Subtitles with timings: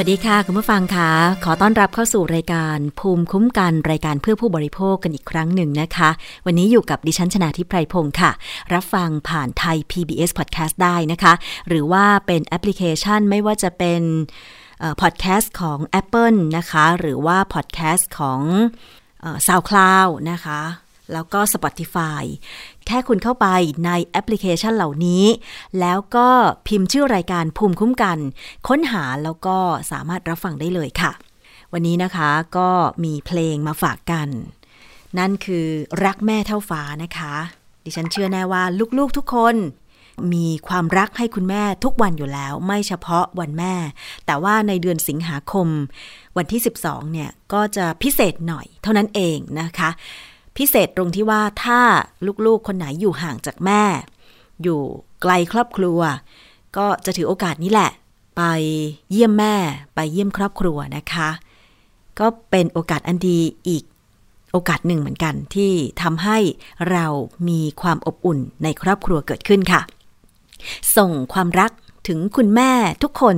[0.00, 1.10] วัสดีค่ะ คุณผู้ฟังค่ะ
[1.44, 6.10] ขอต้อนรับเข้าสู่รายการภูมิคุ้มกันรายการเพื่อผู้บริโภคกันอีกครั้งหนึ่งนะคะ
[6.46, 8.30] วันนี้อยู่กับดิฉันชนาทิพไพรพงศ์ค่ะ
[8.74, 11.32] รับฟังผ่านไทย PBS Podcast ได้นะคะ
[11.68, 14.00] หรือว่าเป็นแอปพลิเคชันไม่ว่าจะเป็น
[15.00, 18.40] พอดแคสต์ของ Apple นะคะ หรือว่าพอดแคสต์ของ
[19.46, 20.60] SoundCloud นะคะ
[21.12, 22.22] แล้วก็ Spotify
[22.86, 23.46] แค่คุณเข้าไป
[23.86, 25.24] ในแอปพลิเคชันเหล่านี้
[25.80, 26.28] แล้วก็
[26.66, 28.18] พิมพ์ชื่อรายการภูมิคุ้มกัน
[28.68, 29.56] ค้นหาแล้วก็
[29.90, 31.12] สามารถรับฟังได้เลยค่ะ
[31.72, 32.70] วันนี้นะคะก็
[33.04, 34.28] มีเพลงมาฝากกัน
[35.18, 35.66] นั่นคือ
[36.04, 37.34] รักแม่เท่าฟ้านะคะ
[37.84, 38.62] ดิฉันเชื่อแน่ว่า
[38.98, 39.56] ลูกๆทุกคน
[40.34, 43.74] มีความรักให้คุณแม่ทุกวันอยู่แล้ว ไม่เฉพาะวันแม่
[44.26, 45.68] แต่ว่าในเดือนสิงหาคม
[46.36, 49.90] วันที่ 12 เนี่ย ก็จะพิเศษหน่อย เท่านั้นเองนะคะ
[50.58, 51.80] พิเศษตรงที่ว่าถ้า
[52.46, 53.82] ลูกๆคนไหนอยู่ห่างจากแม่
[54.62, 54.80] อยู่
[55.22, 56.00] ไกลครอบครัว
[56.76, 57.90] ก็จะถือโอกาสนี้แหละ
[58.36, 58.42] ไป
[59.10, 59.54] เยี่ยมแม่
[59.94, 61.28] ไปเยี่ยมครอบครัวนะคะ
[62.18, 63.38] ก็เป็นโอกาสอันดี
[63.68, 63.84] อีก
[64.52, 65.72] โอกาสหนึ่งเหมือนกันที่
[66.02, 66.38] ทำให้
[66.90, 67.06] เรา
[67.48, 69.80] มีความอบอุ่นในครอบครัวเกิดขึ้นค่ะ
[70.96, 71.70] ส่งความรัก
[72.08, 72.70] ถึงคุณแม่
[73.02, 73.36] ทุกคน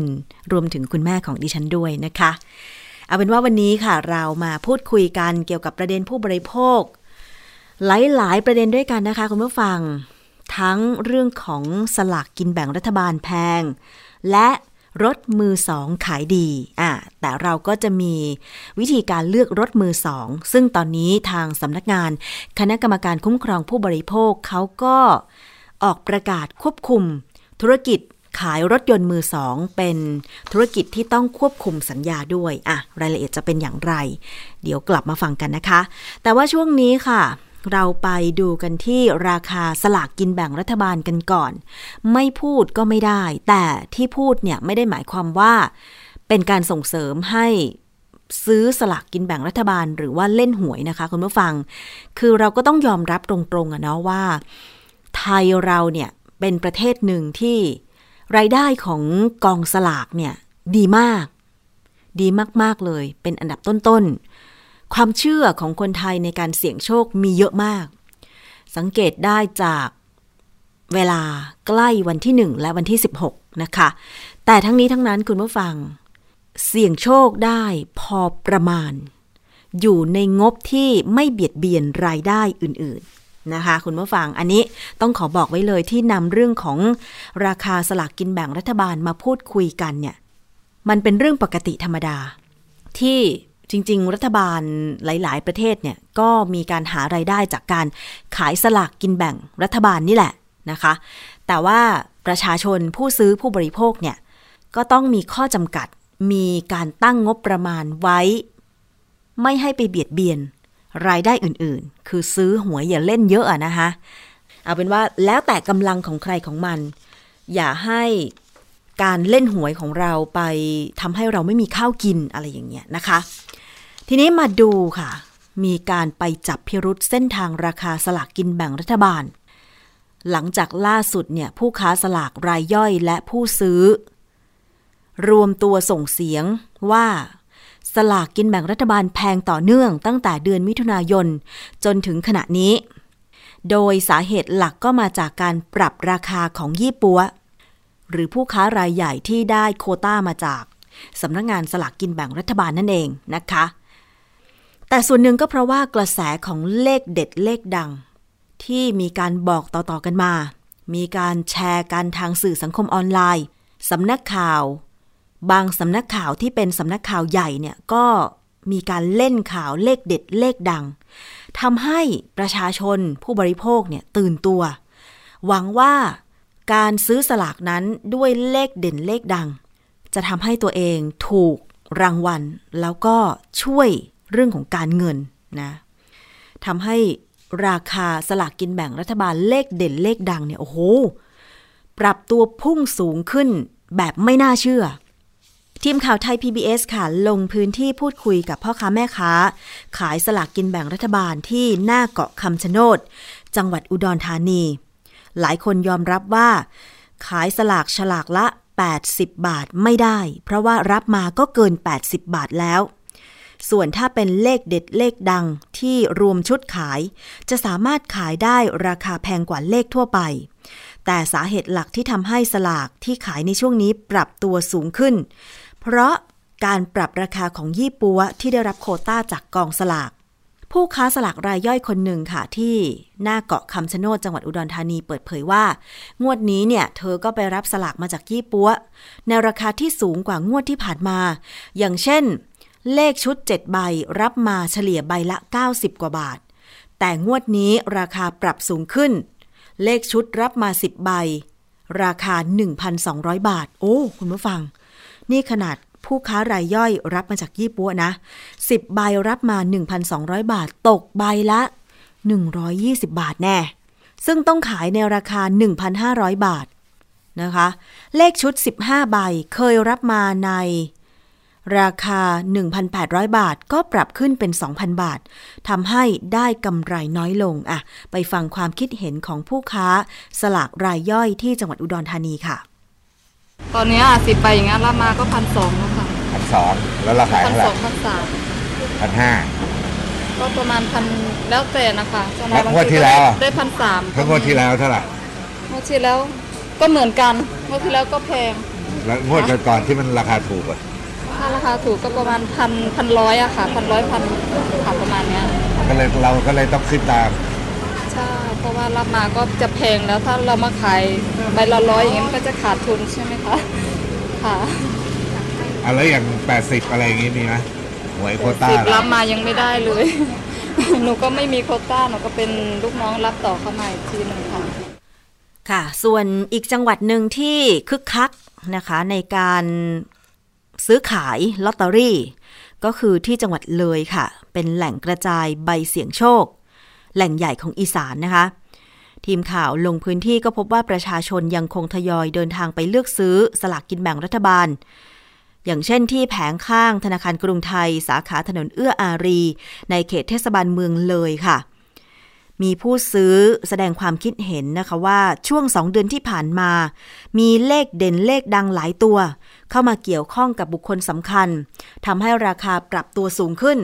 [0.52, 2.30] รวมถึงคุณแม่ของดิฉันด้วยนะคะ
[3.06, 6.80] เอาเป็นว่าวันนี้ค่ะเรามาพูดคุยกันเกี่ยวกับประเด็นผู้บริโภค
[7.86, 7.90] ห
[8.20, 9.78] ลาย ๆ ประเด็นด้วยกันนะคะคุณผู้ฟัง
[10.56, 11.64] ทั้งเรื่องของ
[11.96, 13.28] สลากกินแบ่งรัฐบาลแพ
[13.60, 13.62] ง
[14.30, 14.48] และ
[15.04, 16.48] รถมือสองขายดี
[16.80, 18.14] อะแต่เราก็จะมี
[18.78, 22.10] วิธีการเลือกรถมือสอง ซึ่งตอนนี้ทางสำนักงาน
[22.58, 24.98] คณะกรรมการคุ้มครองผู้บริโภคเขาก็
[25.84, 27.02] ออกประกาศควบคุม
[27.60, 28.00] ธุรกิจ
[28.40, 29.96] ขายรถยนต์มือสองเป็น
[30.52, 33.92] ธุรกิจที่ต้องควบคุมสัญญาด้วย อะ รายละเอียดจะเป็นอย่างไร
[34.62, 35.80] เดี๋ยวกลับมาฟังกันนะคะ
[36.22, 37.22] แต่ว่าช่วงนี้ค่ะ
[37.72, 38.08] เราไป
[38.40, 41.52] ดูกันที่ราคาสลากกินแบ่งรัฐบาลกันก่อน
[42.12, 43.64] ไม่พูดก็ไม่ได้ แต่
[43.94, 45.52] ที่พูดเนี่ยไม่ได้หมายความว่า
[46.28, 47.46] เป็นการส่งเสริมให้
[48.44, 51.52] ซื้อสลากกินแบ่งรัฐบาลหรือว่าเล่นหวยนะคะคุณผู้ฟัง
[52.18, 54.22] คือเราก็ต้องยอมรับตรงๆอะเนาะว่า
[55.16, 56.10] ไทยเราเนี่ย
[56.40, 57.58] เป็นประเทศหนึ่งที่
[58.36, 59.02] รายได้ของ
[59.44, 60.34] กองสลากเนี่ย
[60.76, 61.26] ดีมาก
[62.20, 62.28] ดี
[62.62, 64.29] มากๆเลย เป็นอันดับต้นๆ
[64.94, 67.86] ความเชื่อของคนไทยในการเสี่ยงโชคมีเยอะมาก
[68.76, 69.88] สังเกตได้จาก
[70.94, 71.20] เวลา
[71.66, 72.98] ใกล้วันที่ 1 และวันที่
[73.28, 73.88] 16 นะคะ
[74.46, 75.74] แต่ทั้งนี้ทั้งนั้นคุณผู้ฟัง
[76.66, 77.62] เสี่ยงโชคได้
[78.00, 78.92] พอประมาณ
[79.80, 84.62] อยู่ในงบที่ไม่เบียดเบียนรายได้อื่นๆนะคะ คุณผู้ฟังอันนี้
[85.00, 86.78] ต้องขอบอกไว้เลยที่นำเรื่องของ
[87.46, 90.16] ราคาสลากกินแบ่งรัฐบาลมาพูดคุยกันเนี่ย
[90.88, 92.16] มันเป็นเรื่องปกติธรรมดา
[93.00, 93.20] ที่
[93.70, 94.60] จริง ๆ รัฐบาล
[95.04, 97.86] หลาย ๆ ประเทศเนี่ยก็มีการหารายได้จากการ
[98.36, 100.32] ขายสลากกินแบ่งรัฐบาลนี่แหละ
[100.70, 100.92] นะคะ
[101.46, 101.80] แต่ว่า
[102.26, 104.16] ประชาชนผู้ซื้อผู้บริโภคเนี่ย
[104.76, 105.86] ก็ต้องมีข้อจำกัด
[106.32, 108.20] มีการตั้งงบประมาณไว้
[109.42, 110.38] ไม่ให้ไปเบียดเบียน
[111.08, 113.88] รายได้อื่นๆ คือซื้อหวยอย่าเล่นเยอะอะนะคะ
[114.64, 116.78] เอาเป็นว่าแล้วแต่กำลังของใครของมัน
[117.54, 118.02] อย่าให้
[119.02, 120.40] การเล่นหวยของเราไป
[121.00, 123.18] ทำให้เราไม่มีข้าวกินอะไรอย่างเงี้ยนะคะ
[124.12, 125.10] ทีนี้มาดูค่ะ
[125.64, 129.24] มีการไปจับพิรุษเส้นทางราคาสลากกินแบ่งรัฐบาล
[130.30, 133.82] หลังจากล่าสุดเนี่ยผู้ค้าสลากรายย่อยและผู้ซื้อ
[135.28, 136.44] รวมตัวส่งเสียง
[136.90, 137.06] ว่า
[137.94, 141.26] สลากกินแบ่งรัฐบาลแพงต่อเนื่องตั้งแต่เดือนมิถุนายน
[141.84, 142.72] จนถึงขณะนี้
[143.70, 147.20] โดยสาเหตุหลักก็มาจากการปรับราคาของยี่ปัว
[148.10, 150.62] หรือผู้ค้ารายใหญ่ที่ได้โคต้ามาจาก
[151.20, 153.64] สำนักงงานสลากกินแบ่งรัฐบาลนั่นเองนะคะ
[154.92, 157.90] แต่ส่วนหนึ่งก็เพราะว่ากระแสของเลขเด็ดเลขดัง
[158.64, 160.32] ที่มีการบอกต่อๆกันมา
[160.94, 163.46] มีการแชร์กันทางสื่อสังคมออนไลน์
[163.90, 164.62] สำนักข่าว
[165.50, 168.06] บางสำนักข่าวที่เป็นสำนักข่าวใหญ่เนี่ยก็
[168.72, 170.84] มีการเล่นข่าวเลขเด็ดเลขดัง
[171.60, 172.00] ทำให้
[172.38, 174.62] ประชาชนผู้บริโภคเนี่ยตื่นตัว
[175.46, 175.94] หวังว่า
[176.74, 177.84] การซื้อสลากนั้น
[178.14, 179.48] ด้วยเลขเด่นเลขดัง
[180.14, 180.98] จะทำให้ตัวเอง
[181.28, 181.56] ถูก
[182.00, 182.42] รางวัล
[182.80, 183.16] แล้วก็
[183.62, 183.88] ช่วย
[184.32, 185.16] เรื่องของการเงิน
[185.60, 185.70] นะ
[186.66, 186.96] ทำให้
[187.66, 190.78] ราคาสลากกินแบ่งรัฐบาลเลขเด่นเลขดังเนี่ยโอ้โห
[191.98, 193.48] ปรับตัวพุ่งสูงขึ้น
[193.96, 194.84] แบบไม่น่าเชื่อ
[195.82, 199.32] ทีมข่าวไทย PBS ค่ะ ลงพื้นที่พูดคุยกับพ่อค้าแม่ค้า
[199.98, 202.98] ขายสลากกินแบ่งรัฐบาลที่หน้าเกาะคำชะโนด
[203.56, 204.62] จังหวัดอุดรธานี
[205.40, 206.50] หลายคนยอมรับว่า
[207.26, 208.46] ขายสลากฉลากละ
[208.96, 212.80] 80 บาทไม่ได้ เพราะว่ารับมาก็เกิน 80 บาทแล้ว
[213.70, 215.44] ส่วนถ้าเป็นเลขเด็ดเลขดัง
[215.78, 217.00] ที่รวมชุดขาย
[217.50, 220.20] จะสามารถขายได้ราคาแพงกว่าเลขทั่วไป
[221.06, 225.14] แต่สาเหตุหลักที่ทำให้สลากที่ขายในช่วงนี้ปรับตัวสูงขึ้น
[225.80, 226.14] เพราะ
[226.64, 230.10] การปรับราคาของยี่ปัวที่ได้รับโคต้าจากกองสลาก
[230.72, 232.76] ผู้ค้าสลากรายย่อยคนหนึ่งค่ะที่
[233.22, 235.64] หน้าเกาะคำชะโนดจังหวัดอุดรธานีเปิดเผยว่า
[236.22, 238.68] งวดนี้เนี่ย เธอก็ไปรับสลากมาจากยี่ปัว
[239.28, 241.18] ในราคาที่สูงกว่างวดที่ผ่านมา
[241.78, 242.24] อย่างเช่น
[242.94, 243.78] เลขชุด 7 ใบ
[244.20, 245.36] รับมาเฉลี่ยใบละ
[245.68, 246.38] 90 กว่าบาท
[246.98, 249.12] แต่งวดนี้ราคาปรับสูงขึ้น
[249.82, 251.10] เลขชุดรับมา 10 ใบ
[252.02, 252.36] ราคา
[252.92, 254.60] 1,200 บาท โอ้ คุณผู้ฟัง
[255.30, 258.10] นี่ขนาดผู้ค้ารายย่อยรับมาจากยี่ปัวนะ
[258.52, 259.58] 10 ใบรับมา
[260.04, 261.60] 1,200 บาท ตกใบละ
[262.40, 263.58] 120 บาทแน่
[264.26, 265.42] ซึ่งต้องขายในราคา
[265.94, 266.66] 1,500 บาท
[267.42, 267.68] นะคะ
[268.16, 269.18] เลขชุด 15 ใบ
[269.54, 270.52] เคยรับมาใน
[271.78, 272.22] ราคา
[272.78, 275.20] 1,800 บาทก็ปรับขึ้นเป็น 2,000 บาท
[275.68, 277.78] ทำให้ได้กำไรน้อยลงอะ
[278.12, 279.88] ไปฟังความคิดเห็นของผู้ค้า
[280.40, 282.56] สลากรายย่อยที่จังหวัดอุดรธานีค่ะ
[283.74, 286.74] ตอนเนี้สิบใบอย่างเงี้ยรับมาก็พันสองแล้วค่ะพันสอง
[287.04, 288.24] แล้วเราขายพันเท่าไหสร่องพันสาม
[289.00, 289.32] พันห้า
[290.38, 291.04] ก็ประมาณพัน
[291.50, 295.00] แล้วแต่นะคะสำหรับแล้วงวดที่แล้วอะ ได้พันสามทั้งงวดที่แล้วเท่าไหร่
[295.70, 296.18] งวดที่แล้ว
[296.80, 297.34] ก็เหมือนกัน
[297.68, 298.52] เมื่อที่แล้วก็แพง
[299.06, 300.89] แล้วงวดก่อนๆที่มันราคาถูกอะถ้า
[301.54, 304.22] ราคาถูกก็ประมาณพันพันร้อยอะค่ะพันร้อยพัน
[304.84, 305.44] ค่ะประมาณเนี้ย
[305.88, 307.30] ก็เลยเราก็เลยต้องขึ้นตาม
[308.12, 311.02] ใช่เพราะว่ารับมาก็จะแพงแล้วถ้าเรามาขาย
[311.54, 313.56] ใบละร้อยอย่างเงี้ยมันก็จะขาดทุนใช่ไหมคะ
[314.44, 314.56] ค่ะ
[315.84, 316.24] อะแล้วอย่าง
[316.58, 317.54] 80 อะไรอย่างงี้มีไหม
[318.18, 320.04] หวยโควต้าสิบเหรอรับมายังไม่ได้เลย
[321.04, 322.50] หนูก็ไม่มีโควต้าหนูก็เป็น
[322.82, 324.62] ลูกน้องรับต่อเข้ามาอีกทีหนึงค่ะ
[325.70, 327.58] ค่ะ ส่วนอีกจังหวัดหนึ่งที่
[327.90, 328.30] คึกคัก
[328.76, 329.64] นะคะในการ
[330.86, 332.16] ซื้อขายลอตเตอรี่
[332.84, 336.44] ก็คือที่จังหวัดเลยค่ะ เป็นแหล่งกระจายใบเสี่ยงโชค
[337.14, 338.44] แหล่งใหญ่ของอีสานนะคะ
[339.26, 344.68] ทีมข่าวลงพื้นที่ก็พบว่าประชาชนยังคงทยอยเดินทางไปเลือกซื้อสลากกินแบ่งรัฐบาล
[345.66, 349.40] อย่างเช่นที่แผงข้างธนาคารกรุงไทย สาขาถนนเอื้ออารี
[349.90, 351.56] ในเขตเทศบาลเมืองเลยค่ะ
[352.62, 353.34] มีผู้ซื้อ
[353.68, 356.70] แสดงความคิดเห็นนะคะว่าช่วงสองเดือนที่ผ่านมา
[357.38, 359.18] มีเลขเด่นเลขดังหลายตัว
[359.70, 361.48] เข้ามาเกี่ยวข้องกับบุคคลสำคัญ
[362.06, 363.80] ทำให้ราคาปรับตัวสูงขึ้น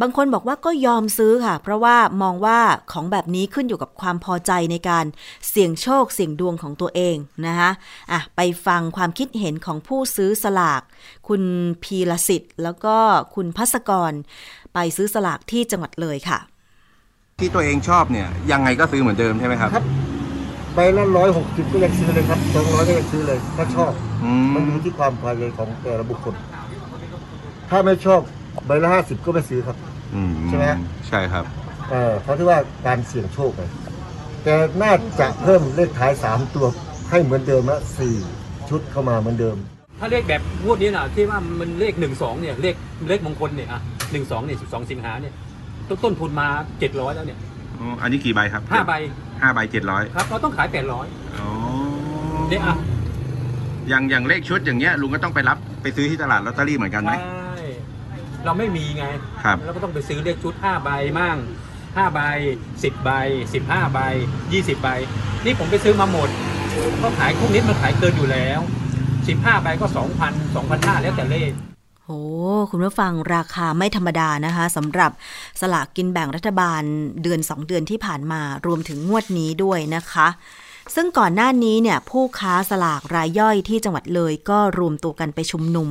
[0.00, 2.60] บางคนบอกว่าก็ยอมซื้อค่ะ เพราะว่ามองว่า
[2.92, 5.06] ของแบบนี้ขึ้นอยู่กับความพอใจในการ
[5.48, 7.70] เสี่ยงโชคเสี่ยงดวงของตัวเองนะคะ
[8.12, 10.82] อะไปฟังความคิดเห็นของผู้ซื้อสลาก
[11.28, 11.42] คุณ
[11.82, 12.96] พีรสิทธิ์แล้วก็
[13.34, 14.12] คุณพัสกร
[14.74, 16.38] ไปซื้อสลากที่จังหวัดเลยค่ะ
[17.40, 19.84] ที่ตัวเองชอบเนี่ยยังไงก็ซื้อเหมือนเดิมใช่ไหมครับครับ
[20.74, 23.92] ใบละร้อยหกสิบก็ยังซื้อเลยครับสองร้อยก็ยังซื้อเลย ถ้าชอบ
[24.24, 26.34] อืมันอยู่ที่ความพอใจของแต่ละบุคคล
[27.70, 28.20] ถ้าไม่ชอบ
[28.66, 29.76] ใบละห้าสิบก็ไม่ซื้อครับ
[30.14, 30.78] อืมใช่ไหมฮะ
[31.08, 31.44] ใช่ครับ
[31.90, 33.62] เออเพราะที่ว่าการเสี่ยงโชคไง
[34.44, 36.66] แต่น่าจะเพิ่มเลขท้ายสามตัว
[37.10, 38.14] ให้เหมือนเดิมละสี่
[38.68, 39.56] ชุดเข้ามาเหมือนเดิม
[39.98, 42.74] ถ้าเลขแบบงวดนี้นะที่ว่ามันเลขหนึ่งสองเนี่ยเลข
[43.08, 43.80] เลขมงคลเนี่ยอะ
[44.12, 45.34] หนึ่งสองเนี่ยสิบสองสิงหาเนี่ย
[45.90, 46.48] ต้นต้นทุนมา
[46.80, 47.38] เจ็ดร้อยแล้วเนี่ย
[47.78, 48.92] อ๋ออันนี้กี่ใบครับห้าใบ
[49.42, 51.06] ห้าใบเจ็ดร้อยครับเราต้องขายแปดร้อย
[51.38, 51.48] อ๋อ
[52.48, 52.76] เนี่ยอะ
[53.88, 57.54] อย่างอย่างเลขชุดอย่างเงี้ยลุงก็ต้องไปรับไปซื้อที่ตลาดลอตเตอรี่เหมือนกันไหมใช่
[58.44, 59.04] เราไม่มีไง
[59.44, 61.36] ครับเราก็ต้องไปซื้อเลขชุดห้าใบมั่ง
[61.96, 62.20] ห้าใบ
[62.82, 63.10] สิบใบ
[63.54, 63.98] สิบห้าใบ
[64.52, 64.88] ยี่สิบใบ
[65.44, 66.28] นี่ผมไปซื้อมาหมด
[67.02, 68.60] ก็ขายพวกนี้มันขายเกินอยู่แล้ว
[69.28, 71.50] สิบห้าใบก็สองพันสองพันห้าแล้วแต่เลข
[72.10, 72.22] โอ้
[72.70, 75.10] คุณผู้ฟังราคาไม่ธรรมดานะคะสำหรับ
[75.60, 76.82] สลากกินแบ่งรัฐบาล
[77.22, 80.26] เดือน 2 เดือนที่ผ่านมารวมถึงงวดนี้ด้วยนะคะ
[80.94, 85.88] ซึ่งก่อนหน้านี้เนี่ยผู้ค้าสลากรายย่อยที่จังหวัดเลยก็รวมตัวกันไปชุมนุม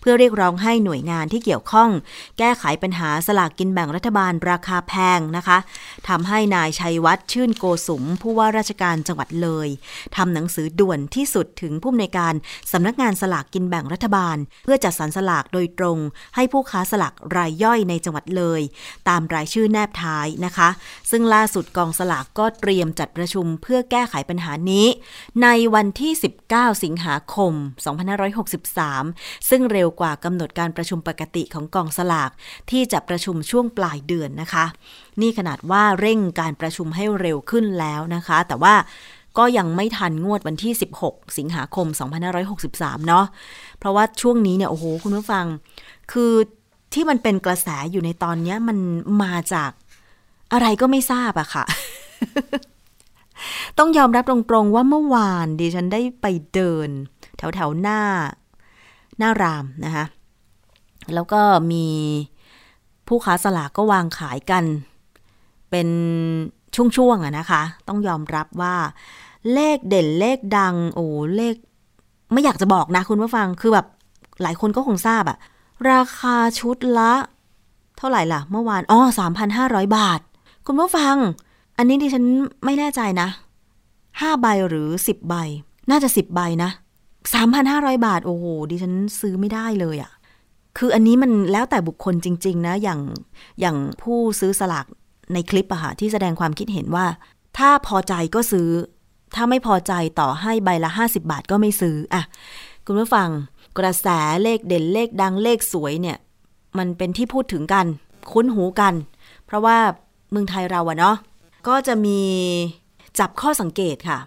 [0.00, 1.90] เพื่อเรียกร้องให้หน่วยงานที่เกี่ยวข้อง
[2.38, 5.58] แก้ไขปัญหาสลากกินแบ่งรัฐบาลราคาแพงนะคะ
[6.08, 9.68] ทำให้นายชัยวัฒน์ชื่นโกสุม ผู้ว่าราชการจังหวัดเลย
[10.16, 12.34] ทำหนังสือด่วนที่สุดถึงผู้อำนวยการ
[12.72, 15.98] สำนักงานสลากกินแบ่งรัฐบาล เพื่อจัดสรรสลากโดยตรง
[16.36, 18.60] ให้ผู้ค้าสลากรายย่อยในจังหวัดเลย
[19.08, 20.68] ตามรายชื่อแนบท้ายนะคะ
[21.10, 24.86] ซึ่งล่าสุดกองสลากก็เตรียมจัดประชุมเพื่อแก้ไขปัญัญหานี้
[25.42, 26.12] ในวันที่
[26.48, 27.52] 19 สิงหาคม
[28.30, 32.30] 2563 ซึ่งเร็วกว่ากำหนดการประชุมปกติของกองสลาก
[32.70, 34.64] ที่จะประชุมช่วงปลายเดือนนะคะ
[35.20, 38.74] นี่ขนาดว่าเร่งการประชุมให้เร็วขึ้นแล้วนะคะ แต่ว่า
[39.38, 40.72] ก็ยังไม่ทันงวดวันที่
[41.04, 41.86] 16 สิงหาคม
[42.46, 43.26] 2563 เนาะ
[43.78, 45.46] เพราะว่าช่วงนี้เนี่ยโอ้โหคุณผู้ฟัง
[46.12, 46.32] คือ
[46.94, 48.78] ที่มันเป็นกระแสอยู่ในตอนนี้มัน
[49.22, 49.70] มาจาก
[50.52, 51.64] อะไรก็ไม่ทราบอะค่ะ
[53.78, 56.88] ต้องยอมรับตรงๆว่าเมื่อวานดิฉันได้ไปเดิน
[57.36, 58.00] แถวๆหน้า
[59.18, 60.04] หน้ารามนะคะ
[61.14, 61.40] แล้วก็
[61.72, 61.86] มี
[63.08, 64.64] ผู้ค้าสลากก็วางขายกัน
[65.70, 65.88] เป็น
[66.74, 68.76] ช่วงๆอะนะคะ ต้องยอมรับว่า
[69.52, 71.06] เลขเด่นเลขดัง โอ้
[71.36, 71.54] เลข
[72.32, 73.86] ไม่อยากจะบอกนะคุณผู้ฟังคือแบบ
[74.42, 75.38] หลายคนก็คงทราบอะ
[75.90, 77.12] ราคาชุดละ
[77.98, 79.00] เท่าไหร่ล่ะ เมื่อวานอ๋อ
[79.48, 80.20] 3,500 บาท
[80.66, 81.16] คุณผู้ฟัง
[81.76, 82.24] อันนี้ดิฉัน
[82.64, 83.28] ไม่แน่ใจนะ
[83.84, 85.34] 5ใบหรือ10ใบ
[85.90, 86.70] น่าจะ10ใบนะ
[87.36, 90.12] 3,500บาท โอ้โห ดิฉันซื้อไม่ได้เลยอะ
[90.78, 93.00] คืออันนี้มันแล้วแต่บุคคลจริง ๆ นะ อย่าง
[93.60, 94.86] อย่างผู้ซื้อสลาก
[95.32, 97.06] ในคลิปอะค่ะที่แสดงความคิดเห็นว่า
[97.58, 98.68] ถ้าพอใจก็ซื้อ
[99.34, 102.22] ถ้าไม่พอใจต่อให้ใบละ50บาทก็ไม่ซื้ออะ
[102.86, 103.28] คุณผู้ฟัง
[103.78, 104.06] กระแส
[104.42, 106.18] เลขเด่นเลขดังเลขสวยเนี่ย
[106.78, 107.86] มันเป็นที่พูดถึงกัน
[108.32, 108.94] คุ้นหูกัน
[109.46, 109.76] เพราะว่า
[110.30, 111.16] เมืองไทยเราอะเนาะ
[111.68, 112.20] ก็จะมี
[113.18, 114.18] จับข้อสังเกตค่ะ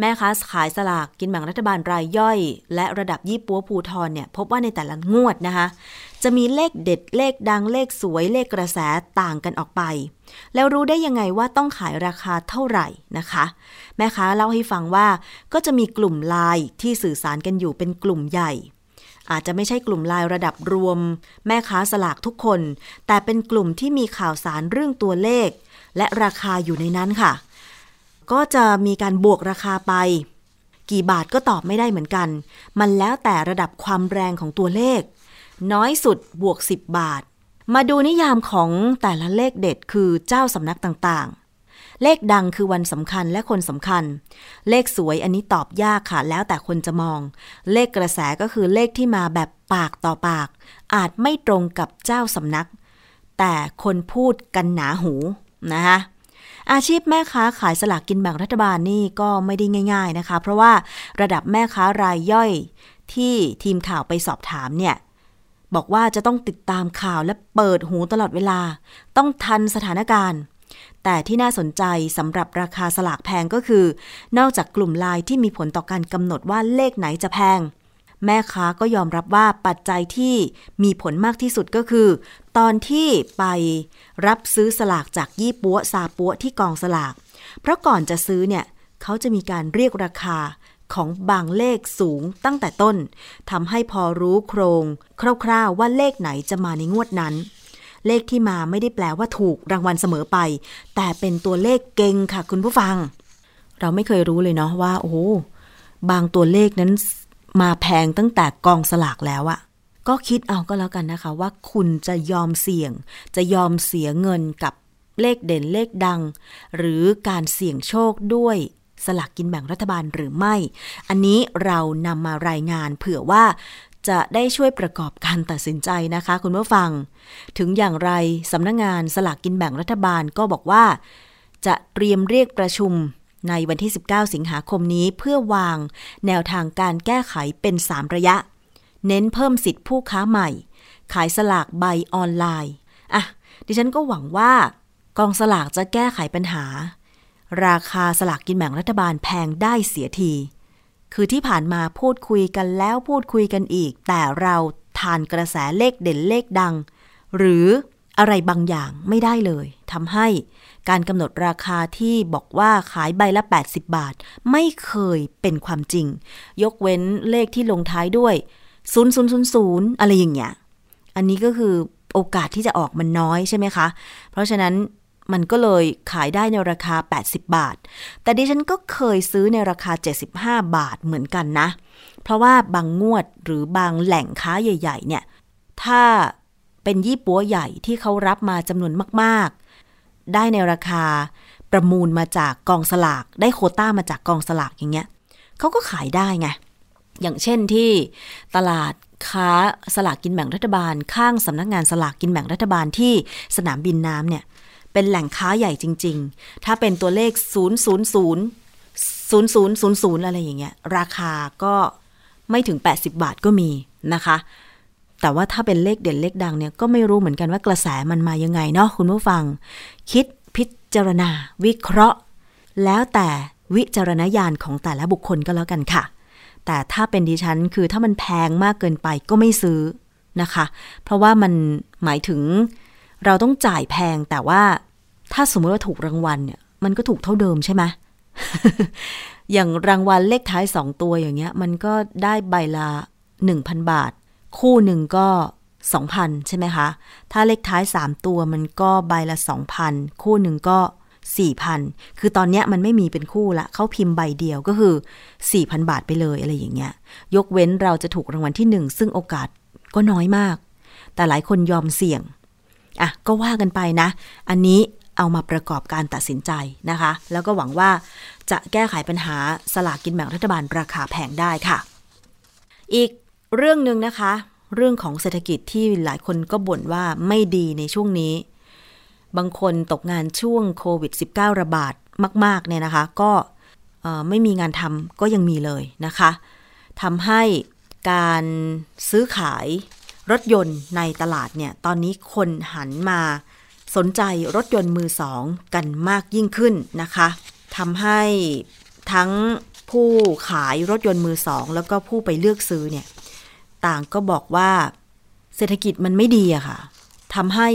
[0.00, 2.38] แม่ค้าขายสลากกินแบ่งรัฐบาลรายย่อย
[2.74, 5.66] และระดับยี่ปัวภูทรเนี่ยพบว่าในแต่ละงวดนะคะ
[6.22, 8.78] จะมีเลขเด็ดเลขดังเลขสวยเลขกระแส
[9.20, 9.82] ต่างกันออกไป
[10.54, 12.86] แล้วรู้ได้ยังไงว่าต้องขายราคาเท่าไหร่
[13.18, 13.44] นะคะ
[13.96, 15.06] แม่ค้าเล่าให้ฟังว่า
[15.52, 18.52] ก็จะมีกลุ่มไลน์ที่สื่อสารกันอยู่เป็นกลุ่มใหญ่
[19.30, 20.98] อาจจะไม่ใช่กลุ่มลน์ระดับรวม
[21.46, 22.60] แม่ค้าสลากทุกคน
[23.06, 25.48] แต่เป็นกลุ่มที่มีข่าวสารเรื่องตัวเลข
[25.96, 27.32] และราคาอยู่ในนั้นค่ะ
[28.32, 29.94] ก็จะมีการบวกราคาไป
[30.90, 32.28] กี่บาทก็ตอบไม่ได้เหมือนกัน
[32.80, 35.00] มันแล้วแต่ระดับความแรงของตัวเลข
[35.72, 37.22] น้อยสุดบวก 10 บาท
[37.74, 38.70] มาดูนิยามของ
[39.02, 41.43] แต่ละเลขเด็ดคือเจ้าสำนักต่างๆ
[42.02, 44.04] เลขดังคือวันสำคัญและคนสำคัญ
[44.68, 47.20] เลขสวยอันนี้ตอบยากค่ะ แล้วแต่คนจะมอง
[47.72, 50.48] เลขกระแสก็คือเลขที่มาแบบปากต่อปาก
[50.94, 52.68] อาจไม่ตรงกับเจ้าสำนัก
[53.38, 55.14] แต่คนพูดกันหนาหู
[55.72, 55.98] นะคะ
[56.72, 60.72] อาชีพแม่ค้าขายสลากกินแบ่งรัฐบาลนี่ก็ไม่ได้ง่าย ๆนะคะ เพราะว่า
[61.20, 62.50] ระดับแม่ค้ารายย่อย
[63.14, 63.34] ที่
[63.64, 64.94] ทีมข่าวไปสอบถามเนี่ย
[65.74, 68.60] บอกว่าจะต้องติดตามข่าวและเปิดหูตลอดเวลา
[69.16, 70.40] ต้องทันสถานการณ์
[71.04, 71.82] แต่ที่น่าสนใจ
[72.16, 73.84] สำหรับราคาสลากแพงก็คือ
[74.38, 77.60] นอกจากกลุ่มลายที่มีผลต่อการกำหนดว่าเลขไหนจะแพง
[78.24, 80.36] แม่ค้าก็ยอมรับว่าปัจจัยที่
[80.82, 82.08] มีผลมากที่สุดก็คือ
[82.58, 83.44] ตอนที่ไป
[84.26, 87.14] รับซื้อสลากจากยี่ปัวซาปัวที่กองสลาก
[87.60, 88.64] เพราะก่อนจะซื้อเนี่ย
[89.02, 90.38] เขาจะมีการเรียกราคา
[90.94, 92.96] ของบางเลขสูงตั้งแต่ต้น
[93.50, 94.84] ทำให้พอรู้โครง
[95.44, 97.34] คร่าวๆว่าเลขไหนจะมาในงวดนั้น
[98.06, 100.38] เลขที่มาไม่ได้แปลว่าถูกรางวัลเสมอไป
[100.94, 102.96] แต่เป็นตัวเลขเก่งค่ะคุณผู้ฟัง
[103.80, 105.16] เราไม่เคยรู้เลยเนาะว่า โอ้
[106.10, 106.92] บางตัวเลขนั้น
[107.60, 109.60] มาแพงตั้งแต่กองสลากแล้วอะ
[110.08, 112.92] ก็คิดเอาก็แล้วกันนะคะ ว่าคุณจะยอมเสี่ยง
[113.36, 114.74] จะยอมเสียเงินกับ
[115.20, 116.20] เลขเด่นเลขดัง
[116.76, 118.56] หรือการเสี่ยงโชคด้วย
[119.06, 120.54] สลากกินแบ่งรัฐบาลหรือไม่
[121.08, 123.44] อันนี้เรานำมารายงานเผื่อว่า
[124.08, 126.90] จะได้ช่วยประกอบการตัดสินใจนะคะ คุณผู้ฟัง
[127.58, 128.10] ถึงอย่างไร
[128.52, 130.84] สำนักงงานสลากกินแบ่งรัฐบาลก็บอกว่า
[131.66, 132.92] จะเตรียมเรียกประชุม
[133.48, 135.78] ในวันที่ 19 สิงหาคมนี้เพื่อวาง
[136.26, 138.36] แนวทางการแก้ไขเป็น 3 ระยะ
[139.06, 140.48] เน้นเพิ่มสิทธิผู้ค้าใหม่
[141.12, 141.84] ขายสลากใบ
[142.14, 142.74] ออนไลน์
[143.14, 143.22] อะ
[143.66, 144.52] ดิฉันก็หวังว่า
[145.18, 146.64] กองสลากจะแก้ไขปัญหา
[147.66, 150.32] ราคาสลากกินแบ่งรัฐบาลแพงได้เสียที
[151.14, 154.56] คือที่ผ่านมาพูดคุยกันแล้วพูดคุยกันอีก แต่เรา
[154.98, 156.74] ทานกระแสเลขเด่นเลขดัง
[157.36, 157.66] หรือ
[158.18, 160.26] อะไรบางอย่างไม่ได้เลยทำให้
[160.88, 164.14] การกำหนดราคาที่บอกว่าขายใบละ 80 บาท
[164.50, 166.06] ไม่เคยเป็นความจริง
[166.62, 168.34] ยกเว้นเลขที่ลงท้ายด้วย
[169.02, 170.52] 0000 อะไรอย่างเงี้ย
[171.16, 171.74] อันนี้ก็คือ
[172.14, 173.86] โอกาสที่จะออกมันน้อยใช่ไหมคะ
[174.32, 174.74] เพราะฉะนั้น
[175.32, 177.76] มันก็เลยขายได้ในราคา 80 บาท
[178.22, 179.92] แต่ดิฉันก็เคยซื้อในราคา
[180.34, 181.68] 75 บาทเหมือนกันนะ
[182.22, 185.22] เพราะว่าบางงวดหรือบางแหล่งค้าใหญ่ ๆ เนี่ย
[185.82, 186.02] ถ้า
[186.84, 189.48] เป็นยี่ปัวใหญ่ที่เขารับมาจำนวนมาก
[189.90, 191.04] ๆ ได้ในราคา
[191.72, 195.06] ประมูลมาจากกองสลาก ได้โคต้ามาจากกองสลากอย่างเงี้ย
[195.58, 196.48] เขาก็ขายได้ไง
[197.22, 197.90] อย่างเช่นที่
[198.56, 198.94] ตลาด
[199.28, 199.50] ค้า
[199.94, 203.12] สลากกินแบ่งรัฐบาล ข้างสำนักงานสลากกินแบ่งรัฐบาลที่
[203.56, 204.42] สนามบินน้ำเนี่ย
[204.94, 207.98] เป็นแหล่งค้าใหญ่จริง ๆ ถ้าเป็นตัวเลข 0 0 0 0 0
[209.82, 211.74] 0 0 อะไรอย่างเงี้ย ราคาก็
[212.50, 213.70] ไม่ถึง 80 บาทก็มี
[214.14, 214.36] นะคะ
[215.20, 219.42] แต่ว่าถ้าเป็นเลขเด่นเลขดังเนี่ย ก็ไม่รู้เหมือนกันว่ากระแสมันมายังไงเนาะคุณผู้ฟัง
[220.12, 220.26] คิด
[220.56, 221.28] พิจารณา
[221.64, 222.18] วิเคราะห์
[222.84, 223.28] แล้วแต่
[223.74, 226.04] วิจารณญาณของแต่ละบุคคลก็แล้วกันค่ะ
[226.66, 229.80] แต่ถ้าเป็นดิฉันคือถ้ามันแพงมากเกินไปก็ไม่ซื้อ
[230.42, 230.64] นะคะ
[231.04, 231.52] เพราะว่ามัน
[232.04, 232.40] หมายถึง
[233.24, 234.62] เราต้องจ่ายแพงแต่ว่า
[235.32, 237.82] ถ้าสมมติว่าถูกรางวัลเนี่ย มันก็ถูกเท่าเดิมใช่ไหม
[239.52, 242.88] อย่างรางวัลเลขท้ายสองตัวอย่างเงี้ย มันก็ได้ใบละ
[243.44, 244.12] หนึ่งพันบาท
[244.58, 245.28] คู่หนึ่งก็
[245.92, 246.88] สองพันใช่ไหมคะ
[247.32, 250.78] ถ้าเลขท้ายสามตัวมันก็ใบละสองพันคู่หนึ่งก็
[251.38, 251.80] สี่พัน
[252.18, 254.94] คือตอนเนี้ยมันไม่มีเป็นคู่ละเขาพิมพ์ใบเดียวก็คือ
[255.52, 256.92] สี่พันบาทไปเลยอะไรอย่างเงี้ย
[257.36, 259.48] ยกเว้นเราจะถูกรางวัลที่หนึ่งซึ่งโอกาส
[259.94, 260.56] ก็น้อยมาก
[261.14, 262.20] แต่หลายคนยอมเสี่ยง
[263.00, 264.08] อะก็ว่ากันไปนะ
[264.50, 264.80] อันนี้
[265.18, 266.52] เอามาประกอบการตัดสินใจ
[266.90, 267.90] นะคะ แล้วก็หวังว่า
[268.50, 269.36] จะแก้ไขปัญหา
[269.74, 271.78] สลากกินแบ่งรัฐบาลราคาแพงได้ค่ะ
[272.94, 273.10] อีก
[273.56, 274.32] เรื่องหนึ่งนะคะ
[274.74, 278.34] เรื่องของเศรษฐกิจที่หลายคนก็บ่นว่าไม่ดีในช่วงนี้
[279.36, 281.94] บางคนตกงานช่วงโควิด -19 ระบาด
[282.44, 283.32] มาก ๆ เนี่ยนะคะ ก็
[284.28, 286.30] ไม่มีงานทำก็ยังมีเลยนะคะ
[287.02, 287.42] ทำให้
[288.10, 288.44] การ
[289.10, 289.66] ซื้อขาย
[290.30, 293.20] รถยนต์ในตลาดเนี่ย ตอนนี้คนหันมา
[293.96, 294.22] สนใจ
[294.56, 295.42] รถยนต์มือสอง
[295.74, 297.28] กันมากยิ่งขึ้นนะคะ
[297.76, 298.20] ทำให้
[299.12, 299.30] ทั้ง
[299.90, 300.08] ผู้
[300.48, 303.06] ขายรถยนต์มือสองแล้วก็ผู้ไปเลือกซื้อเนี่ย
[303.86, 304.70] ต่างก็บอกว่า
[305.56, 306.78] เศรษฐกิจมันไม่ดีอะค่ะ
[307.34, 307.68] ทำให้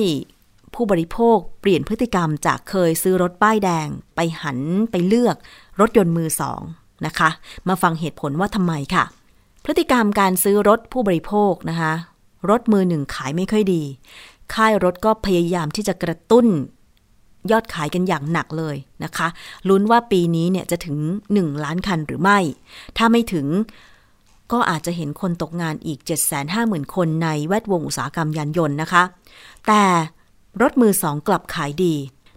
[0.73, 4.59] ผู้บริโภคเปลี่ยนพฤติกรรมจากเคยซื้อรถป้ายแดงไปหัน
[4.91, 5.35] ไปเลือก
[5.79, 6.61] รถยนต์มือสอง
[7.05, 7.29] นะคะ
[7.67, 9.03] มาฟังเหตุผลว่าทำไมค่ะ
[9.63, 11.93] พฤติกรรมการซื้อรถผู้บริโภคนะคะ
[12.49, 13.83] รถมือหนึ่งขายไม่ค่อยดี
[14.53, 16.47] ค่ายรถก็พยายามที่จะกระตุ้น
[17.51, 19.27] ยอดขายกันอย่างหนักเลยนะคะ
[19.69, 20.97] ลุ้นว่าปีนี้เนี่ยจะถึง
[21.33, 22.39] 1 ล้านคันหรือไม่
[22.97, 23.47] ถ้าไม่ถึง
[24.51, 25.99] ก็อาจจะเห็นคนตกงานอีก
[26.47, 29.03] 750,000 คนในแวดวงอุตสาหกรรมยานยนต์นะคะ
[29.67, 29.83] แต่
[30.61, 31.95] รถมือสองกลับขายดี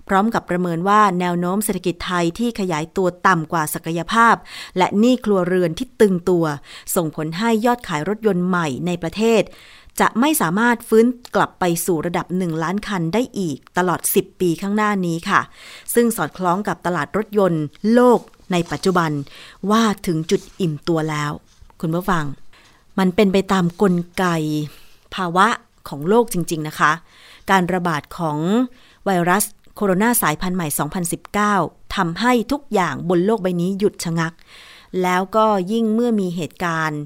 [0.09, 4.35] พร้อมกับประเมินว่าแนวโน้มเศรษฐกิจไทยที่ขยายตัวต่ำกว่าศักยภาพ
[4.79, 6.45] และหนี้ครัวเรือนที่ตึงตัว
[6.95, 9.43] ส่งผลให้ยอดขายรถยนต์ใหม่ในประเทศ
[10.01, 15.41] จะไม่สามารถฟื้นกลับไปสู่ระดับ 1 ล้านคันได้อีกตลอด 10 ปีข้างหน้านี้ค่ะ
[15.95, 17.65] ซึ่งสอดคล้องกับตลาดรถยนต์
[17.95, 18.21] โลก
[18.53, 19.11] ในปัจจุบัน
[19.71, 21.33] ว่าถึงจุดอิ่มตัวแล้ว
[21.81, 22.25] คุณผู้ฟัง
[22.99, 24.25] มันเป็นไปตามกลไก
[25.15, 25.47] ภาวะ
[25.89, 26.93] ของโลกจริง ๆ นะคะ
[27.51, 28.39] การระบาดของ
[29.05, 30.69] ไวรัสโคโรนาสายพันธุ์ใหม่
[31.51, 34.33] 2019ทำให้ทุกอย่างบนโลกใบนี้หยุดชะงัก
[35.03, 37.01] แล้วก็ยิ่งเมื่อมีเหตุการณ์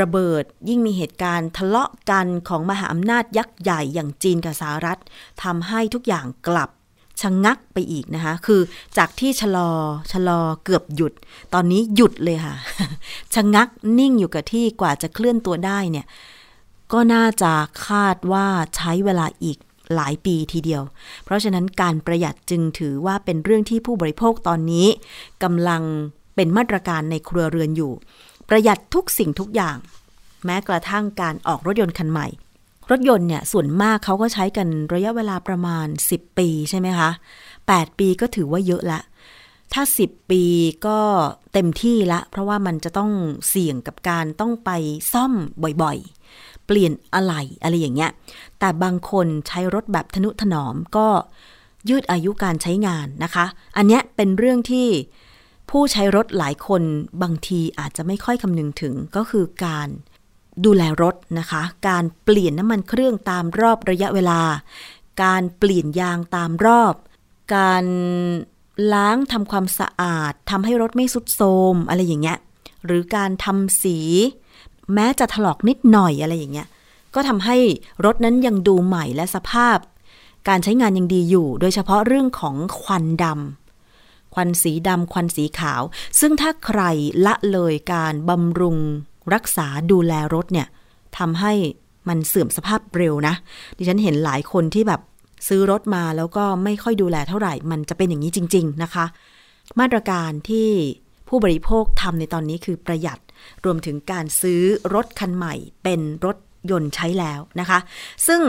[0.00, 5.00] ระเบิดยิ่งมีเหตุการณ์ทะเลาะกันของมหาอำนาจยักษ์ใหญ่อย่างจีนกับสหรัฐ
[5.42, 6.70] ทำให้ทุกอย่างกลับ
[7.20, 8.60] ชะงงักไปอีกนะคะ คือ
[8.98, 9.70] จากที่ชะลอ
[10.12, 11.12] ชะลอเกือบหยุด
[11.54, 12.54] ตอนนี้หยุดเลยค่ะ
[13.34, 16.06] ชะงงักนิ่งอยู่กับที่กว่าจะเคลื่อนตัวได้เนี่ย
[16.92, 17.52] ก็น่าจะ
[17.86, 18.46] คาดว่า
[18.76, 19.58] ใช้เวลาอีก
[19.94, 20.82] หลายปีทีเดียว
[21.24, 24.86] เพราะฉะนั้นการประหยัดจึงถือว่าเป็นเรื่องที่ผู้บริโภคตอนนี้
[25.42, 25.82] กำลัง
[26.36, 27.92] เป็นมาตรการในครัวเรือนอยู่
[28.48, 29.76] ประหยัดทุกสิ่งทุกอย่าง
[30.44, 32.26] แม้กระทั่งการออกรถยนต์คันใหม่
[32.90, 37.10] รถยนต์เนี่ยส่วนมากเขาก็ใช้กันระยะเวลาประมาณ 10 ปีใช่ไหมคะ
[37.58, 39.00] 8 ปีก็ถือว่าเยอะละ
[39.72, 40.44] ถ้า 10 ปี
[40.86, 40.98] ก็
[41.52, 43.10] เต็มที่ละ เพราะว่ามันจะต้อง
[43.48, 44.70] เสี่ยงกับการต้องไป
[45.12, 45.32] ซ่อม
[45.82, 48.10] บ่อยๆ เปลี่ยนอะไหล่อะไรอย่างเงี้ย
[48.58, 51.08] แต่บางคนใช้รถแบบทนุถนอมก็
[51.88, 54.88] ยืดอายุการใช้งานนะคะ อันเนี้ยเป็นเรื่องที่
[55.70, 56.82] ผู้ใช้รถหลายคน
[57.22, 59.88] บางทีอาจจะไม่ค่อยคำนึงถึงก็คือการ
[60.64, 64.40] ดูแลรถนะคะ การเปลี่ยนน้ำมันเครื่องตามรอบระยะเวลา
[65.22, 66.94] การเปลี่ยนยางตามรอบ
[67.56, 67.84] การ
[68.92, 71.42] ล้างทำความสะอาดทำให้รถไม่สุดโท
[71.74, 72.38] มอะไรอย่างเงี้ย
[72.86, 73.98] หรือการทำสี
[74.94, 76.68] แม้จะถลอกนิดหน่อยอะไรอย่างเงี้ย
[77.14, 77.56] ก็ทำให้
[78.04, 79.78] รถนั้นยังดูใหม่และสภาพ
[80.48, 85.82] การใช้งานยังดีอยู่ โดยเฉพาะเรื่องของควันดำควันสีดำควันสีขาว
[86.20, 86.80] ซึ่งถ้าใคร
[87.26, 88.78] ละเลยการบำรุง
[89.34, 90.66] รักษาดูแลรถเนี่ย
[91.18, 91.52] ทำให้
[92.08, 93.34] มันเสื่อมสภาพเร็วนะ
[93.76, 95.00] ดิฉันเห็นหลายคนที่แบบ
[95.48, 99.04] ซื้อรถมาแล้วก็ไม่ค่อยดูแลเท่าไหร่ มันจะเป็นอย่างนี้จริง ๆนะคะ
[99.80, 100.68] มาตรการที่
[101.28, 103.18] ผู้บริโภคทำในตอนนี้คือประหยัด
[103.64, 104.62] รวมถึงการซื้อ
[104.94, 105.54] รถคันใหม่
[105.84, 106.36] เป็นรถ
[106.70, 107.78] ยนต์ใช้แล้วนะคะ
[108.26, 108.40] ซึ่ง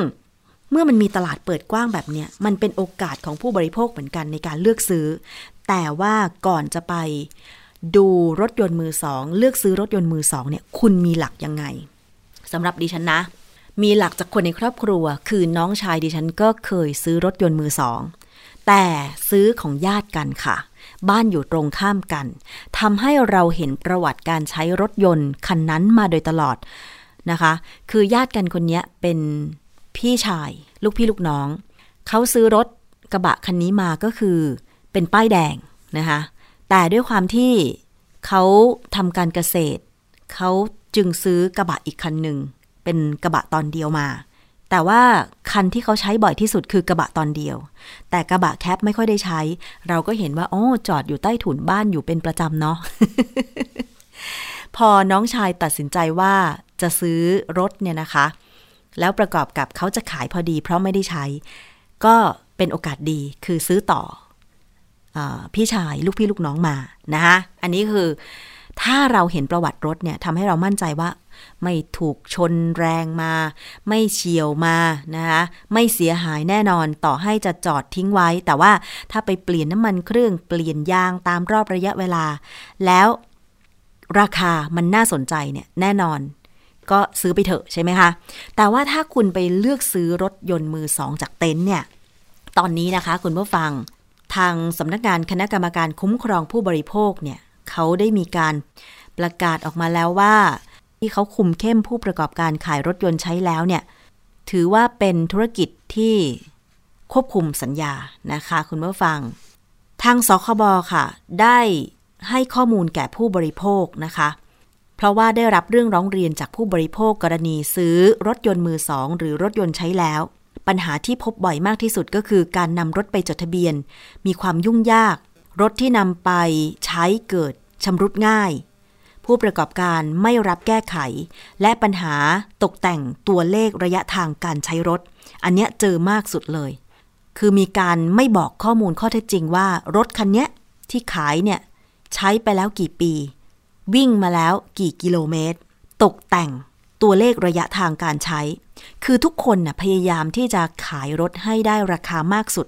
[0.71, 5.05] เมื่อมันมีตลาดเปิดกว้างแบบเนี้ยมันเป็นโอกาสของผู้บริโภคเหมือนกันในการเลือกซื้อ
[5.67, 6.13] แต่ว่า
[6.47, 6.95] ก่อนจะไป
[7.95, 8.07] ดู
[8.41, 11.63] รถยนต์มือสอง เลือกซื้อรถยนต์มือสองเนี่ยคุณมีหลักยังไง
[12.51, 13.19] สำหรับดิฉันนะ
[13.83, 17.99] มีหลักจากคนในครอบครัว คือน้องชายดิฉันก็เคยซื้อรถยนต์มือสอง
[18.67, 18.83] แต่
[19.29, 20.57] ซื้อของญาติกันค่ะ
[21.09, 22.25] บ้านอยู่ตรงข้ามกัน
[22.79, 26.57] ทำให้เราเห็นประวัติการใช้รถยนต์คันนั้นมาโดยตลอด
[27.31, 27.53] นะคะ
[27.91, 29.19] คือญาติกันคนนี้เป็น
[29.97, 30.51] พี่ชาย
[30.83, 31.47] ลูกพี่ลูกน้อง
[32.07, 32.67] เขาซื้อรถ
[33.11, 34.37] กระบะคันนี้มาก็คือ
[34.91, 35.55] เป็นป้ายแดง
[35.97, 36.19] นะคะ
[36.75, 37.53] แต่ด้วยความที่
[38.27, 38.43] เขา
[38.95, 39.81] ทำการเกษตร
[40.33, 40.49] เขา
[40.95, 42.38] จึงซื้อกระบะอีกคันหนึ่ง
[42.83, 44.07] เป็นกระบะตอนเดียวมา
[44.69, 45.01] แต่ว่า
[45.51, 47.57] คันที่เขาใช้บ่อยที่สุดคือกระบะตอนเดียว
[48.09, 49.39] แต่กระบะแคปไม่ค่อยได้ใช้
[49.89, 52.77] เราก็เห็นว่าโอ้จอดอยู่ใต้ถุนบ้านอยู่เป็นประจำเนาะ
[54.75, 56.33] พอน้องชายตัดสินใจว่า
[56.81, 57.21] จะซื้อ
[57.59, 58.25] รถเนี่ยนะคะ
[58.99, 61.25] แล้วประกอบกับเขาจะขายพอดีเพราะไม่ได้ใช้
[62.05, 62.15] ก็
[62.57, 64.22] เป็นโอกาสดีคือซื้อต่ออ
[65.54, 66.76] พี่ชายลูกพี่ลูกน้องมา
[67.13, 68.10] นะคะอันนี้คือ
[68.82, 71.10] ถ้าเราเห็นประวัติรถเนี่ยทำให้เรามั่นใจว่า
[71.63, 73.34] ไม่ถูกชนแรงมา
[73.88, 74.78] ไม่เฉียวมา
[75.15, 75.41] นะคะ
[75.73, 78.71] ไม่เสียหายแน่นอนต่อให้จะจอดทิ้งไว้ แต่ว่า
[79.12, 82.26] ถ้าไปเปลี่ยนน้ำมันเครื่องเปลี่ยนยางตามรอบระยะเวลา
[82.86, 83.08] แล้ว
[84.19, 86.19] ราคามันน่าสนใจเนี่ยแน่นอน
[86.91, 88.10] ก็ซื้อไปเถอะใช่ไหมคะ
[88.56, 91.84] แต่ว่าถ้าคุณไปเลือกซื้อรถยนต์มือสองจากเต็นท์เนี่ย
[92.58, 93.71] ตอนนี้นะคะคุณผู้ฟัง
[94.35, 98.53] ทางสำนักงานคณะกรรมการคุ้มครองผู้บริโภคเนี่ยเขาได้มีการ
[99.17, 100.35] ประกาศออกมาแล้วว่า
[100.99, 103.83] ที่เขาคุมเข้มผู้ประกอบการขายรถยนต์ใช้แล้วเนี่ย
[104.49, 106.15] ถือว่าเป็นธุรกิจที่
[107.13, 107.93] ควบคุมสัญญา
[108.33, 109.19] นะคะคุณผู้ฟัง
[110.03, 111.05] ทางสคบค่ะ
[111.41, 111.59] ได้
[112.29, 114.29] ให้ข้อมูลแก่ผู้บริโภคนะคะ
[114.97, 120.21] เพราะว่าได้รับเรื่องร้องเรียนจากผู้บริโภคกรณีซื้อรถยนต์มือสองหรือรถยนต์ใช้แล้ว
[120.67, 123.76] ปัญหาที่พบบ่อยมากที่สุดก็คือการนำรถไปจดทะเบียน
[124.26, 125.17] มีความยุ่งยาก
[125.62, 126.32] รถที่นำไป
[126.86, 128.52] ใช้เกิดชำรุดง่าย
[129.26, 130.97] ผู้ประกอบการไม่รับแก้ไข
[131.62, 132.15] และปัญหา
[132.63, 134.99] ตกแต่งตัวเลขระยะทางการใช้รถ
[135.43, 136.71] อันเนี้ยเจอมากสุดเลย
[137.38, 140.47] คือมีการไม่บอกข้อมูลข้อเท็จจริงว่า รถคันเนี้ย
[140.89, 141.60] ที่ขายเนี่ย
[142.13, 143.13] ใช้ไปแล้วกี่ปี
[143.95, 145.58] วิ่งมาแล้วกี่กิโลเมตร
[146.04, 146.52] ตกแต่ง
[147.02, 148.41] ตัวเลขระยะทางการใช้
[149.03, 152.67] คือทุกคนน่ะพยายามที่จะขายรถให้ได้ราคามากสุด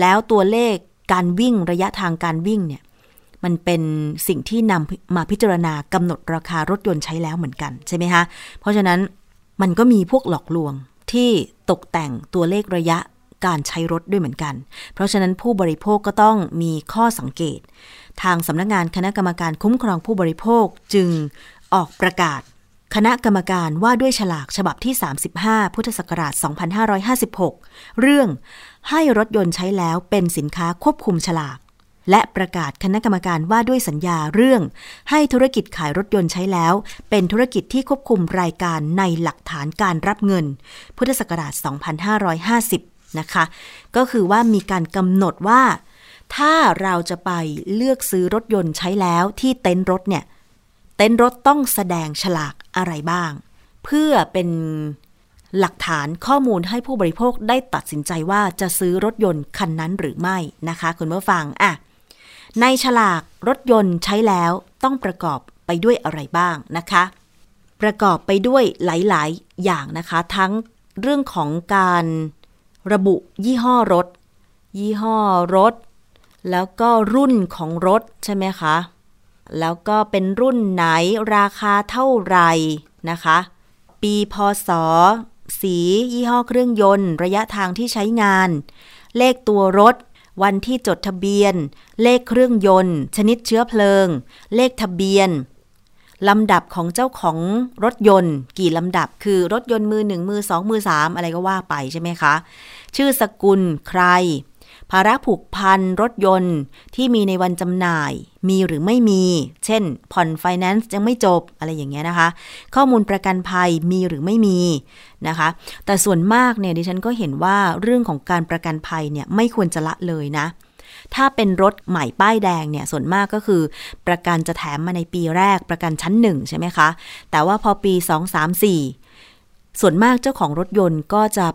[0.00, 0.74] แล้วตัวเลข
[1.12, 2.82] การวิ่งระยะทางการวิ่งเนี่ย
[3.44, 3.82] มันเป็น
[4.28, 8.22] สิ่งที่นำมาพิจารณากำหนดราคารถยนต์ใช้แล้วเหมือนกันใช่ไหมคะ
[8.60, 8.98] เพราะฉะนั้น
[9.62, 10.72] มันก็มีพวกหลอกลวง
[11.12, 11.30] ที่
[11.70, 12.98] ตกแต่งตัวเลขระยะ
[13.46, 14.54] การใช้รถด้วยเหมือนกัน
[14.94, 17.60] เพราะฉะนั้นผู้บริโภคก็ต้องมีข้อสังเกต
[18.22, 21.08] ทางสำนักงานคณะกรรมการคุ้มครองผู้บริโภคจึง
[21.74, 22.40] ออกประกาศ
[22.94, 24.94] คณะกรรมการว่าด้วยฉลากฉบับที่
[25.34, 26.32] 35 พุทธศักราช
[27.16, 28.28] 2556 เรื่อง
[28.90, 31.58] ให้รถยนต์ใช้แล้วเป็นสินค้าควบคุมฉลาก
[32.10, 34.62] และประกาศคณะกรรมการว่าด้วยสัญญาเรื่อง
[35.10, 36.74] ให้ธุรกิจขายรถยนต์ใช้แล้ว
[37.10, 40.44] เป็นธุรกิจที่ควบคุมรายการในหลักฐานการรับเงิน
[40.96, 41.52] พุทธศักราช
[42.36, 43.44] 2550 นะคะ
[43.96, 45.62] ก็คือว่ามีการกำหนดว่า
[46.36, 47.30] ถ้าเราจะไป
[47.74, 50.24] เลือกซื้อรถยนต์ใช้แล้วที่เต็นท์รถเนี่ย
[51.00, 53.32] เต็นท์รถต้องแสดงฉลากอะไรบ้าง
[53.84, 54.48] เพื่อเป็น
[55.58, 61.72] หลักฐานข้อมูลให้ผู้บริโภคได้ตัดสินใจว่าจะซื้อรถยนต์คันนั้นหรือไม่นะคะคุณผู้ฟังอะ
[62.60, 64.52] ในฉลากรถยนต์ใช้แล้ว
[64.84, 67.02] ต้องประกอบไปด้วยอะไรบ้างนะคะ
[67.80, 70.52] ประกอบไปด้วยหลาย ๆ อย่างนะคะ ทั้ง
[71.00, 72.04] เรื่องของการ
[72.92, 74.06] ระบุยี่ห้อรถ
[74.78, 75.16] ยี่ห้อ
[75.56, 75.74] รถ
[76.50, 78.76] แล้วก็รุ่นของรถใช่ไหมคะ
[79.58, 80.84] แล้วก็เป็นรุ่นไหน
[81.34, 82.50] ราคาเท่าไหร่
[83.10, 83.38] นะคะ
[84.02, 84.34] ปีพ
[84.68, 84.70] ศ
[85.60, 85.76] สี
[86.12, 88.48] ยี่ห้อเครื่องยนต์ ระยะทางที่ใช้งาน
[89.16, 89.94] เลขตัวรถ
[90.42, 91.54] วันที่จดทะเบียน
[92.02, 94.06] เลขเครื่องยนต์ ชนิดเชื้อเพลิง
[94.54, 95.30] เลขทะเบียน
[96.28, 97.38] ลำดับของเจ้าของ
[97.84, 102.34] รถยนต์ กี่ลำดับคือรถยนต์มือหนึ่งมือสองมือสามอะไรก็ว่าไปใช่ไหมคะ
[102.96, 104.02] ชื่อสกุลใคร
[104.90, 106.56] ภาระผูกพันรถยนต์
[106.94, 108.12] ที่มีในวันจำหน่าย
[108.48, 109.22] มีหรือไม่มี
[109.64, 112.28] เช่น ผ่อนไฟแนนซ์ยังไม่จบอะไรอย่างเงี้ยนะคะ
[112.74, 114.58] ข้อมูลประกันภัยมีหรือไม่มี
[115.28, 115.48] นะคะ
[115.86, 120.46] แต่ส่วนมากเนี่ยดิฉันก็เห็นว่าเรื่องของการประกันภัยเนี่ยไม่ควรจะละเลยนะ
[121.14, 123.62] ถ้าเป็นรถใหม่ป้ายแดงเนี่ยส่วนมากก็คือ
[124.06, 126.88] ประกันจะแถมมาในปีแรกประกันชั้นหนึ่งใช่ไหมคะ
[127.30, 128.62] แต่ว่าพอปี 2 3
[129.12, 131.46] 4 ส่วนมากเจ้าของรถยนต์ก็จะ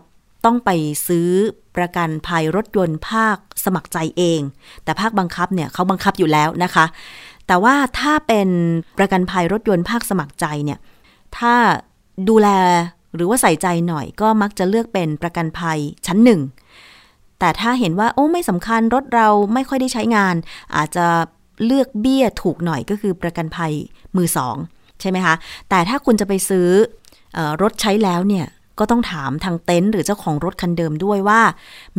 [0.44, 0.70] ต้องไป
[1.08, 1.28] ซื้อ
[1.76, 4.40] ประกันภัยรถยนต์ภาคสมัครใจเอง
[4.84, 6.86] แต่ภาคบังคับเนี่ยเขาบังคับอยู่แล้วนะคะ
[7.46, 8.48] แต่ว่าถ้าเป็น
[8.98, 10.78] ประกันภัยรถยนต์ภาคสมัครใจเนี่ย
[11.38, 11.54] ถ้า
[12.28, 12.48] ดูแล
[13.14, 16.40] หรือว่าใส่ใจหน่อยก็มักจะเลือกเป็นประกันภัยชั้นหนึ่ง
[17.38, 20.34] แต่ถ้าเห็นว่าโอ้ไม่สำคัญรถเราไม่ค่อยได้ใช้งาน
[20.76, 21.06] อาจจะ
[21.64, 23.72] เลือกเบี้ยถูกหน่อยก็คือประกันภัย
[24.16, 24.56] มือสอง
[25.00, 25.34] ใช่ไหมคะ
[25.70, 26.68] แต่ถ้าคุณจะไปซื้อ
[27.36, 28.46] อรถใช้แล้วเนี่ย
[28.78, 31.40] ก็ต้องถามทางเต็นท์หรือเจ้าของรถคันเดิมด้วยว่า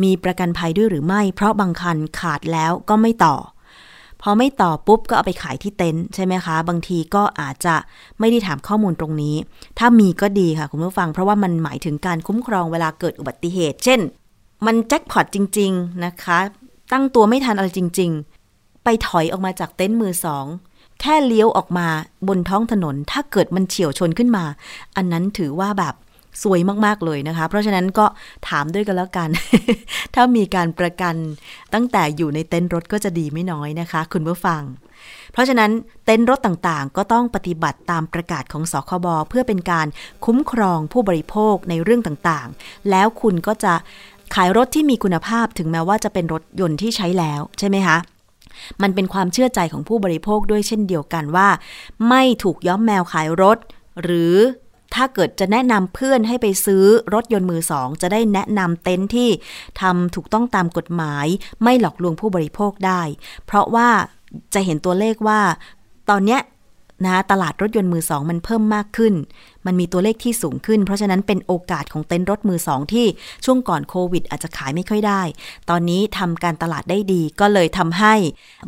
[0.02, 3.36] มีประกันภัยด้วยหรือไม่ เพราะบางคันขาดแล้วก็ไม่ต่อ
[4.22, 7.74] พอไม่ต่อปุ๊บก็เอาไปขายที่เต็นท์ใช่ไหมคะ บางทีก็อาจจะ
[8.18, 9.36] ไม่ได้ถามข้อมูลตรงนี้
[9.78, 14.00] ถ้ามีก็ดีค่ะคุณผู้ฟัง เพราะว่ามันหมายถึงการคุ้มครองเวลาเกิดอุบัติเหตุ เช่น
[14.66, 16.38] มันแจ็คพอตจริง ๆนะคะ
[16.92, 18.10] ตั้งตัวไม่ทันอะไรจริง
[18.48, 20.46] ๆ ไปถอยออกมาจากเต็นท์มือสอง
[21.00, 21.88] แค่เลี้ยวออกมา
[22.28, 24.44] บนท้องถนน ถ้าเกิดมันเฉียวชนขึ้นมา
[24.96, 25.94] อันนั้นถือว่าแบบ
[26.42, 28.06] สวยมากๆเลยนะคะ เพราะฉะนั้นก็
[28.48, 29.28] ถามด้วยกันแล้วกัน
[30.14, 31.14] ถ้ามีการประกัน
[31.74, 34.62] ตั้งแต่อยู่ในเต็นท์รถก็จะดีไม่น้อยนะคะ คุณผู้ฟัง
[35.32, 35.70] เพราะฉะนั้น
[36.04, 39.86] เต็นท์รถต่างๆ ก็ต้องปฏิบัติตามประกาศของสคบเพื่อเป็นการ
[40.24, 43.74] คุ้มครองผู้บริโภคในเรื่องต่างๆ แล้วคุณก็จะ
[44.34, 47.96] ขายรถที่มีคุณภาพถึงแม้ว่าจะเป็นรถยนต์ที่ใช้แล้วใช่ไหมคะ
[48.82, 51.48] มันเป็นความเชื่อใจของผู้บริโภคด้วยเช่นเดียวกันว่า
[52.08, 53.58] ไม่ถูกย้อมแมวขายรถ
[54.02, 54.34] หรือ
[54.94, 56.84] ถ้าเกิดจะแนะนำเพื่อนให้ไปซื้อ
[57.14, 59.30] รถยนต์มือสอง จะได้แนะนำเต็นท์ที่
[59.80, 61.26] ทำถูกต้องตามกฎหมาย
[61.62, 63.02] ไม่หลอกลวงผู้บริโภคได้
[63.46, 63.88] เพราะว่า
[64.54, 65.40] จะเห็นตัวเลขว่า
[66.10, 66.40] ตอนเนี้ย
[67.06, 69.14] นะตลาดรถยนต์มือสองมันเพิ่มมากขึ้น
[69.66, 73.06] มันมีตัวเลขที่สูงขึ้น เพราะฉะนั้นเป็นโอกาสของเต็นท์รถมือสองที่
[73.44, 75.22] ช่วงก่อนโควิด อาจจะขายไม่ค่อยได้
[75.70, 78.14] ตอนนี้ทำการตลาดได้ดีก็เลยทำให้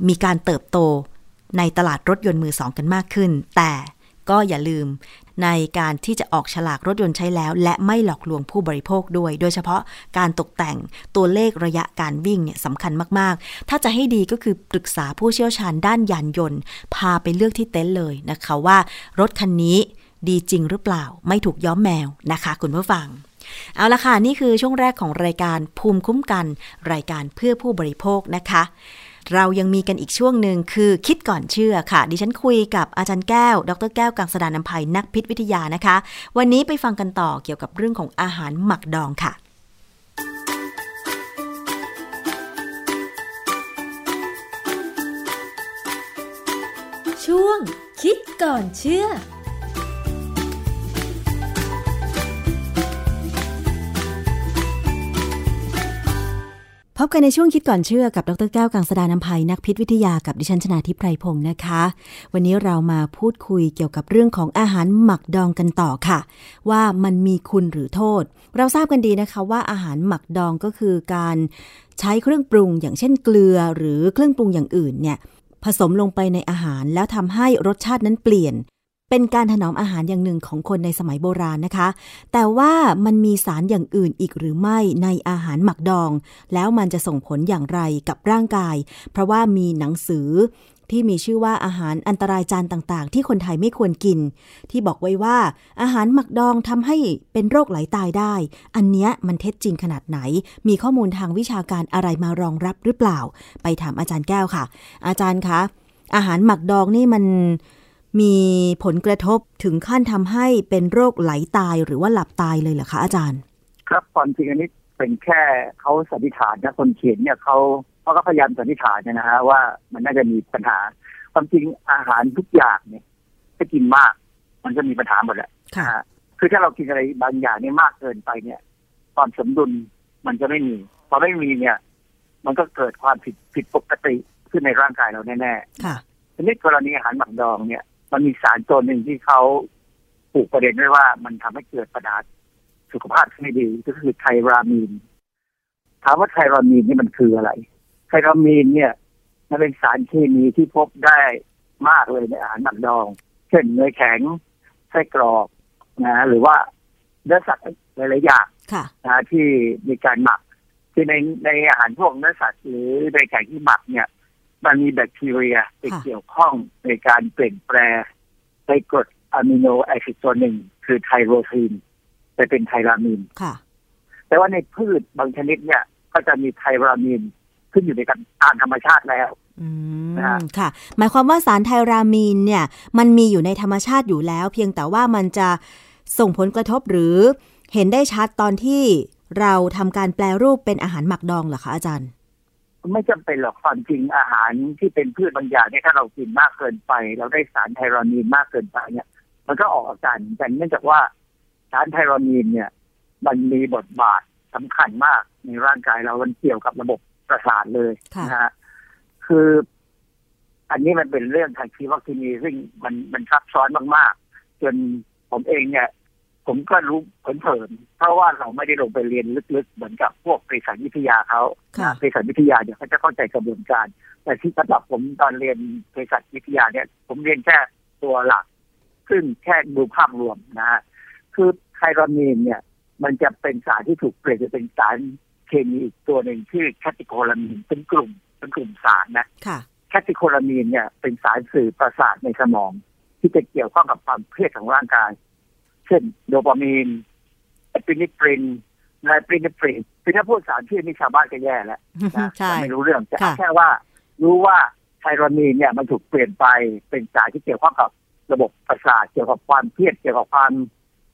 [0.09, 0.79] มีการเติบโต
[1.59, 3.73] ในตลาดรถยนต์มือสองกันมากขึ้น แต่
[4.31, 4.87] ก็อย่าลืม
[5.43, 9.81] ในการที่จะออกฉลากรถยนต์ใช้แล้ว และไม่หลอกลวงผู้บริโภคด้วย โดยเฉพาะ
[10.19, 10.77] การตกแต่ง
[11.17, 16.61] ตัวเลขระยะการวิ่งเนี่ยสำคัญมากๆ ถ้าจะให้ดีก็คือปรึกษาผู้เชี่ยวชาญด้านยานยนต์
[16.95, 18.79] พาไปเลือกที่เต็นท์เลยนะคะว่า
[19.21, 19.79] รถคันนี้
[20.29, 23.07] ดีจริงหรือเปล่า ไม่ถูกย้อมแมวนะคะ คุณผู้ฟัง
[23.77, 26.47] เอาละค่ะ นี่คือช่วงแรกของรายการภูมิคุ้มกัน
[26.93, 28.63] รายการเพื่อผู้บริโภคนะคะ
[29.35, 35.97] เรายังมีกันอีกช่วงหนึ่งคือคิดก่อนเชื่อค่ะ ดิฉันคุยกับอาจารย์แก้ว ดรแก้วกังสดานนภัยนักพิษวิทยานะคะ
[36.39, 39.33] วันนี้ไปฟังกันต่อเกี่ยวกับเรื่องของอาหารหมักดองค่ะ
[47.25, 47.59] ช่วง
[48.03, 49.07] คิดก่อนเชื่อ
[57.01, 61.83] พบกันในช่วงคิดก่อนเชื่อกับดรแก้วกังสดานนภัยนักพิษวิทยากับดิฉันชนาทิพไพรพงศ์นะคะ
[62.33, 66.19] วันนี้เรามาพูดคุยเกี่ยวกับเรื่องของอาหารหมักดองกันต่อค่ะ
[66.71, 68.23] ว่ามันมีคุณหรือโทษ
[68.57, 71.37] เราทราบกันดีนะคะว่าอาหารหมักดองก็คือการ
[72.01, 75.19] ใช้เครื่องปรุง อย่างเช่นเกลือหรือเครื่องปรุงอย่างอื่นเนี่ย
[75.65, 78.55] ผสมลงไปในอาหารแล้วทำให้รสชาตินั้นเปลี่ยน
[79.11, 81.89] เป็นการถนอมอาหารอย่างหนึ่งของคนในสมัยโบราณนะคะ
[82.33, 82.73] แต่ว่า
[83.05, 86.11] มันมีสารอย่างอื่นอีกหรือไม่ในอาหารหมักดอง
[86.55, 88.77] แล้วมันจะส่งผลอย่างไรกับร่างกาย
[89.13, 90.29] เพราะว่ามีหนังสือ
[90.91, 94.19] ที่มีชื่อว่าอาหารอันตรายจานต่างๆ ที่คนไทยไม่ควรกิน
[94.71, 95.37] ที่บอกไว้ว่า
[95.83, 96.97] อาหารหมักดองทำให้
[97.33, 98.35] เป็นโรคไหลาตายได้
[98.77, 100.19] อันเนี้ยมันเท็จจริงขนาดไหน
[100.69, 103.19] มีข้อมูลทางวิชาการอะไรมารองรับหรือเปล่า
[103.63, 104.65] ไปถามอาจารย์แก้วค่ะ
[105.07, 105.61] อาจารย์คะ
[106.15, 107.25] อาหารหมักดองนี่มัน
[108.21, 108.35] มี
[108.85, 113.41] ผลกระทบถึงขั้นทำให้เป็นโรคไหลตายหรือว่าหลับตายเลยเหรอคะอาจารย์
[113.89, 115.41] ครับความจริงอันนี้เป็นแค่
[115.81, 117.57] เขาสันนิษฐานนะคนเขียนเนี่ยเขา
[118.03, 119.61] เขาก็พยายามสันนิษฐานเนี่ยนะฮะว่า
[119.93, 120.79] มันน่าจะมีปัญหา
[121.33, 123.05] ความจริงอาหารทุกอย่างเนี่ย
[123.57, 124.13] ถ้ากินมาก
[124.65, 126.03] มันก็มีปัญหาหมดแหละค่ะนะฮะ
[126.39, 128.61] คือถ้าเรากินอะไรบางอย่างเนี่ยมากเกินไปเนี่ย
[129.17, 129.71] ความสมดุล
[130.27, 130.77] มันจะไม่มี
[131.09, 131.77] พอไม่มีเนี่ย
[132.45, 134.15] มันก็เกิดความผิดผิดปกติ
[134.51, 135.97] ขึ้นในร่างกายเราแน่ๆค่ะ
[136.35, 137.83] ทีนี้กรณีอาหารหมักดองเนี่ย
[138.13, 139.41] มันมีสารตัวหนึ่งที่เขา
[140.33, 142.17] ปลูกประเด็นไว้ว่ามันทำให้เกิดปัญหา
[142.93, 144.91] สุขภาพที่ไม่ดีก็คือไทรามีน
[146.05, 147.51] ถามว่าไทรามีนนี่มันคืออะไร
[148.09, 148.93] ไทรามีนเนี่ย
[149.51, 151.21] มันเป็นสารเคมีที่พบได้
[151.89, 153.07] มากเลยในอาหารหมักดอง
[153.49, 154.21] เช่นเนยแข็ง
[154.91, 155.47] ไส้กรอก
[156.05, 156.57] นะหรือว่า
[157.25, 157.65] เนื้อสัตว์
[157.97, 159.45] หลายๆอย่างค่ะนะที่
[159.89, 160.41] มีการหมัก
[160.93, 164.09] คือในในอาหารพวกเนื้อสัตว์หรือในไก่ที่หมักเนี่ย
[164.65, 166.55] มันมีแบคทีเรียไปเกี่ยวข้อง
[166.85, 168.01] ในการเปลี่ยนแปลง
[168.69, 170.55] ในกรดอะมิโนแอซิดตัวหนึ่ง
[170.85, 171.73] คือไทโรซีน
[172.35, 173.55] ไปเป็นไทรามีนค่ะ
[174.29, 175.83] แต่ว่าในพืชบางชนิดเนี่ย
[176.13, 177.23] ก็จะมีไทรามีน
[177.73, 179.31] ขึ้นอยู่ในการตามธรรมชาติแล้ว
[179.61, 179.69] อื
[180.11, 182.65] มนะฮะค่ะ หมายความว่าสารไทรามีนเนี่ย
[182.99, 185.49] มันมีอยู่ในธรรมชาติอยู่แล้ว เพียงแต่ว่ามันจะ
[186.19, 187.17] ส่งผลกระทบหรือ
[187.75, 188.83] เห็นได้ชัดตอนที่
[189.41, 192.09] เราทำการแปลรูปเป็นอาหารหมักดองเหรอคะอาจารย์
[192.93, 199.07] ไม่จำเป็นหรอกความจริงอาหารที่เป็นพืชบางอย่างเนี่ยถ้าเรากินมากเกินไป เราได้สารไทรามีนมากเกินไปเนี่ย
[199.47, 201.01] มันก็ออกอาการแต่เนื่องจากว่า
[201.73, 202.71] สารไทรามีนเนี่ย
[203.27, 204.23] มันมีบทบาท
[204.55, 206.99] สำคัญมากในร่างกายเรา มันเกี่ยวกับระบบ
[207.29, 208.51] ประสาทเลยค่ะนะฮะ
[209.27, 209.49] คือ
[210.71, 212.55] อันนี้มันเป็นเรื่องทางชีวเคมีซึ่ง
[212.85, 214.75] มันมันซับซ้อนมาก ๆ จน
[215.31, 215.89] ผมเองเนี่ย
[216.49, 221.43] ผมก็รู้เผินๆเพราะว่าเราไม่ได้ลงไปเรียนลึกๆ เหมือนกับพวกเภสัชวิทยาเขา
[221.79, 223.87] ค่ะเภสัชวิทยาเนี่ยเขาจะเข้าใจกระบวนการ
[224.25, 225.59] แต่ที่สำหรับผมตอนเรียน
[225.91, 227.59] เภสัชวิทยาเนี่ย ผมเรียนแค่
[228.03, 228.45] ตัวหลัก
[229.11, 230.81] ซึ่งแค่ดูภาพรวมนะฮะ
[231.35, 232.61] คือไทรามีนเนี่ย
[233.05, 234.97] มันจะเป็นสารที่ถูกเปลี่ยนไปเป็นสาร
[235.49, 239.59] เคมีอีกตัวหนึ่งชื่อแคติโคลามีนเป็นกลุ่มเป็นกลุ่มสารนะค่ะ
[239.89, 242.73] catecholamine เนี่ยเป็นสารสื่อประสาทในสมอง
[243.21, 245.11] ที่จะเกี่ยวข้องกับความเครียดของร่างกาย
[245.89, 246.89] เช่นโดปามีน
[247.71, 248.43] epinephrine
[249.05, 251.81] norepinephrine คือถ้าพูดสารชื่อนี่ชาวบ้านก็แย่แล้ว
[252.17, 253.69] นะใช่ไม่รู้เรื่องแต่เอาค่ะแค่ว่า
[254.23, 254.57] รู้ว่า
[255.01, 256.47] tyramine เนี่ยมันถูกเปลี่ยนไป
[256.91, 257.91] เป็นสารที่เกี่ยวข้องกับ
[258.33, 260.53] ระบบประสาทเกี่ยวกับความเครียดเกี่ยวกับความ